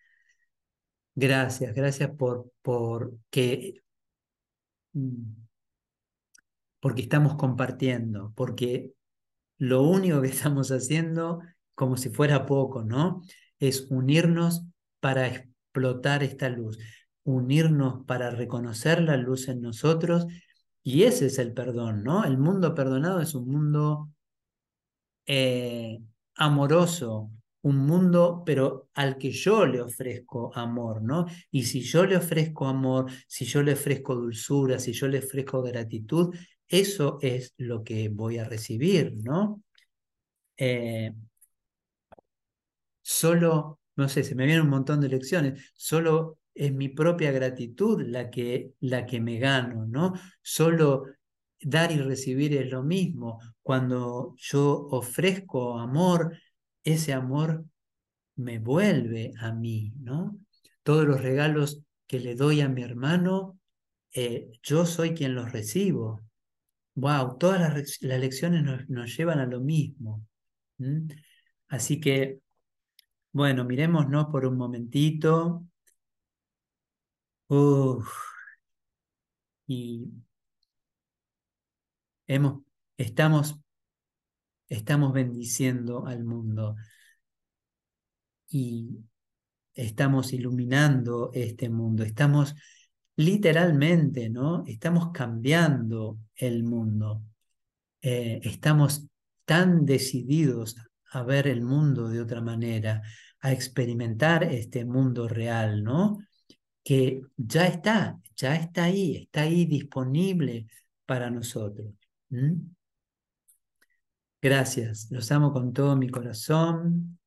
[1.15, 3.81] Gracias, gracias por, por que,
[4.93, 5.41] mm,
[6.79, 8.93] porque estamos compartiendo, porque
[9.57, 11.41] lo único que estamos haciendo,
[11.75, 13.21] como si fuera poco, ¿no?
[13.59, 14.65] Es unirnos
[14.99, 16.77] para explotar esta luz,
[17.23, 20.25] unirnos para reconocer la luz en nosotros,
[20.83, 22.23] y ese es el perdón, ¿no?
[22.25, 24.09] El mundo perdonado es un mundo
[25.25, 25.99] eh,
[26.35, 27.31] amoroso,
[27.63, 31.25] un mundo, pero al que yo le ofrezco amor, ¿no?
[31.51, 35.61] Y si yo le ofrezco amor, si yo le ofrezco dulzura, si yo le ofrezco
[35.61, 36.35] gratitud,
[36.67, 39.63] eso es lo que voy a recibir, ¿no?
[40.57, 41.13] Eh,
[43.01, 48.01] solo, no sé, se me vienen un montón de lecciones, solo es mi propia gratitud
[48.05, 50.13] la que, la que me gano, ¿no?
[50.41, 51.05] Solo
[51.61, 53.39] dar y recibir es lo mismo.
[53.61, 56.37] Cuando yo ofrezco amor,
[56.83, 57.65] ese amor
[58.35, 60.37] me vuelve a mí, ¿no?
[60.83, 63.59] Todos los regalos que le doy a mi hermano,
[64.13, 66.21] eh, yo soy quien los recibo.
[66.95, 70.25] Wow, todas las, lecciones nos, llevan a lo mismo.
[71.67, 72.39] Así que,
[73.31, 75.65] bueno, miremosnos por un momentito.
[79.67, 80.07] Y
[82.27, 82.61] hemos,
[82.97, 83.59] estamos
[84.71, 86.77] estamos bendiciendo al mundo
[88.47, 88.99] y
[89.73, 92.55] estamos iluminando este mundo, estamos
[93.17, 94.63] literalmente, ¿no?
[94.65, 97.21] Estamos cambiando el mundo,
[98.01, 99.07] eh, estamos
[99.45, 100.77] tan decididos
[101.11, 103.01] a ver el mundo de otra manera,
[103.41, 106.17] a experimentar este mundo real, ¿no?
[106.81, 110.67] Que ya está, ya está ahí, está ahí disponible
[111.05, 111.93] para nosotros.
[114.41, 117.17] Gracias, los amo con todo mi corazón.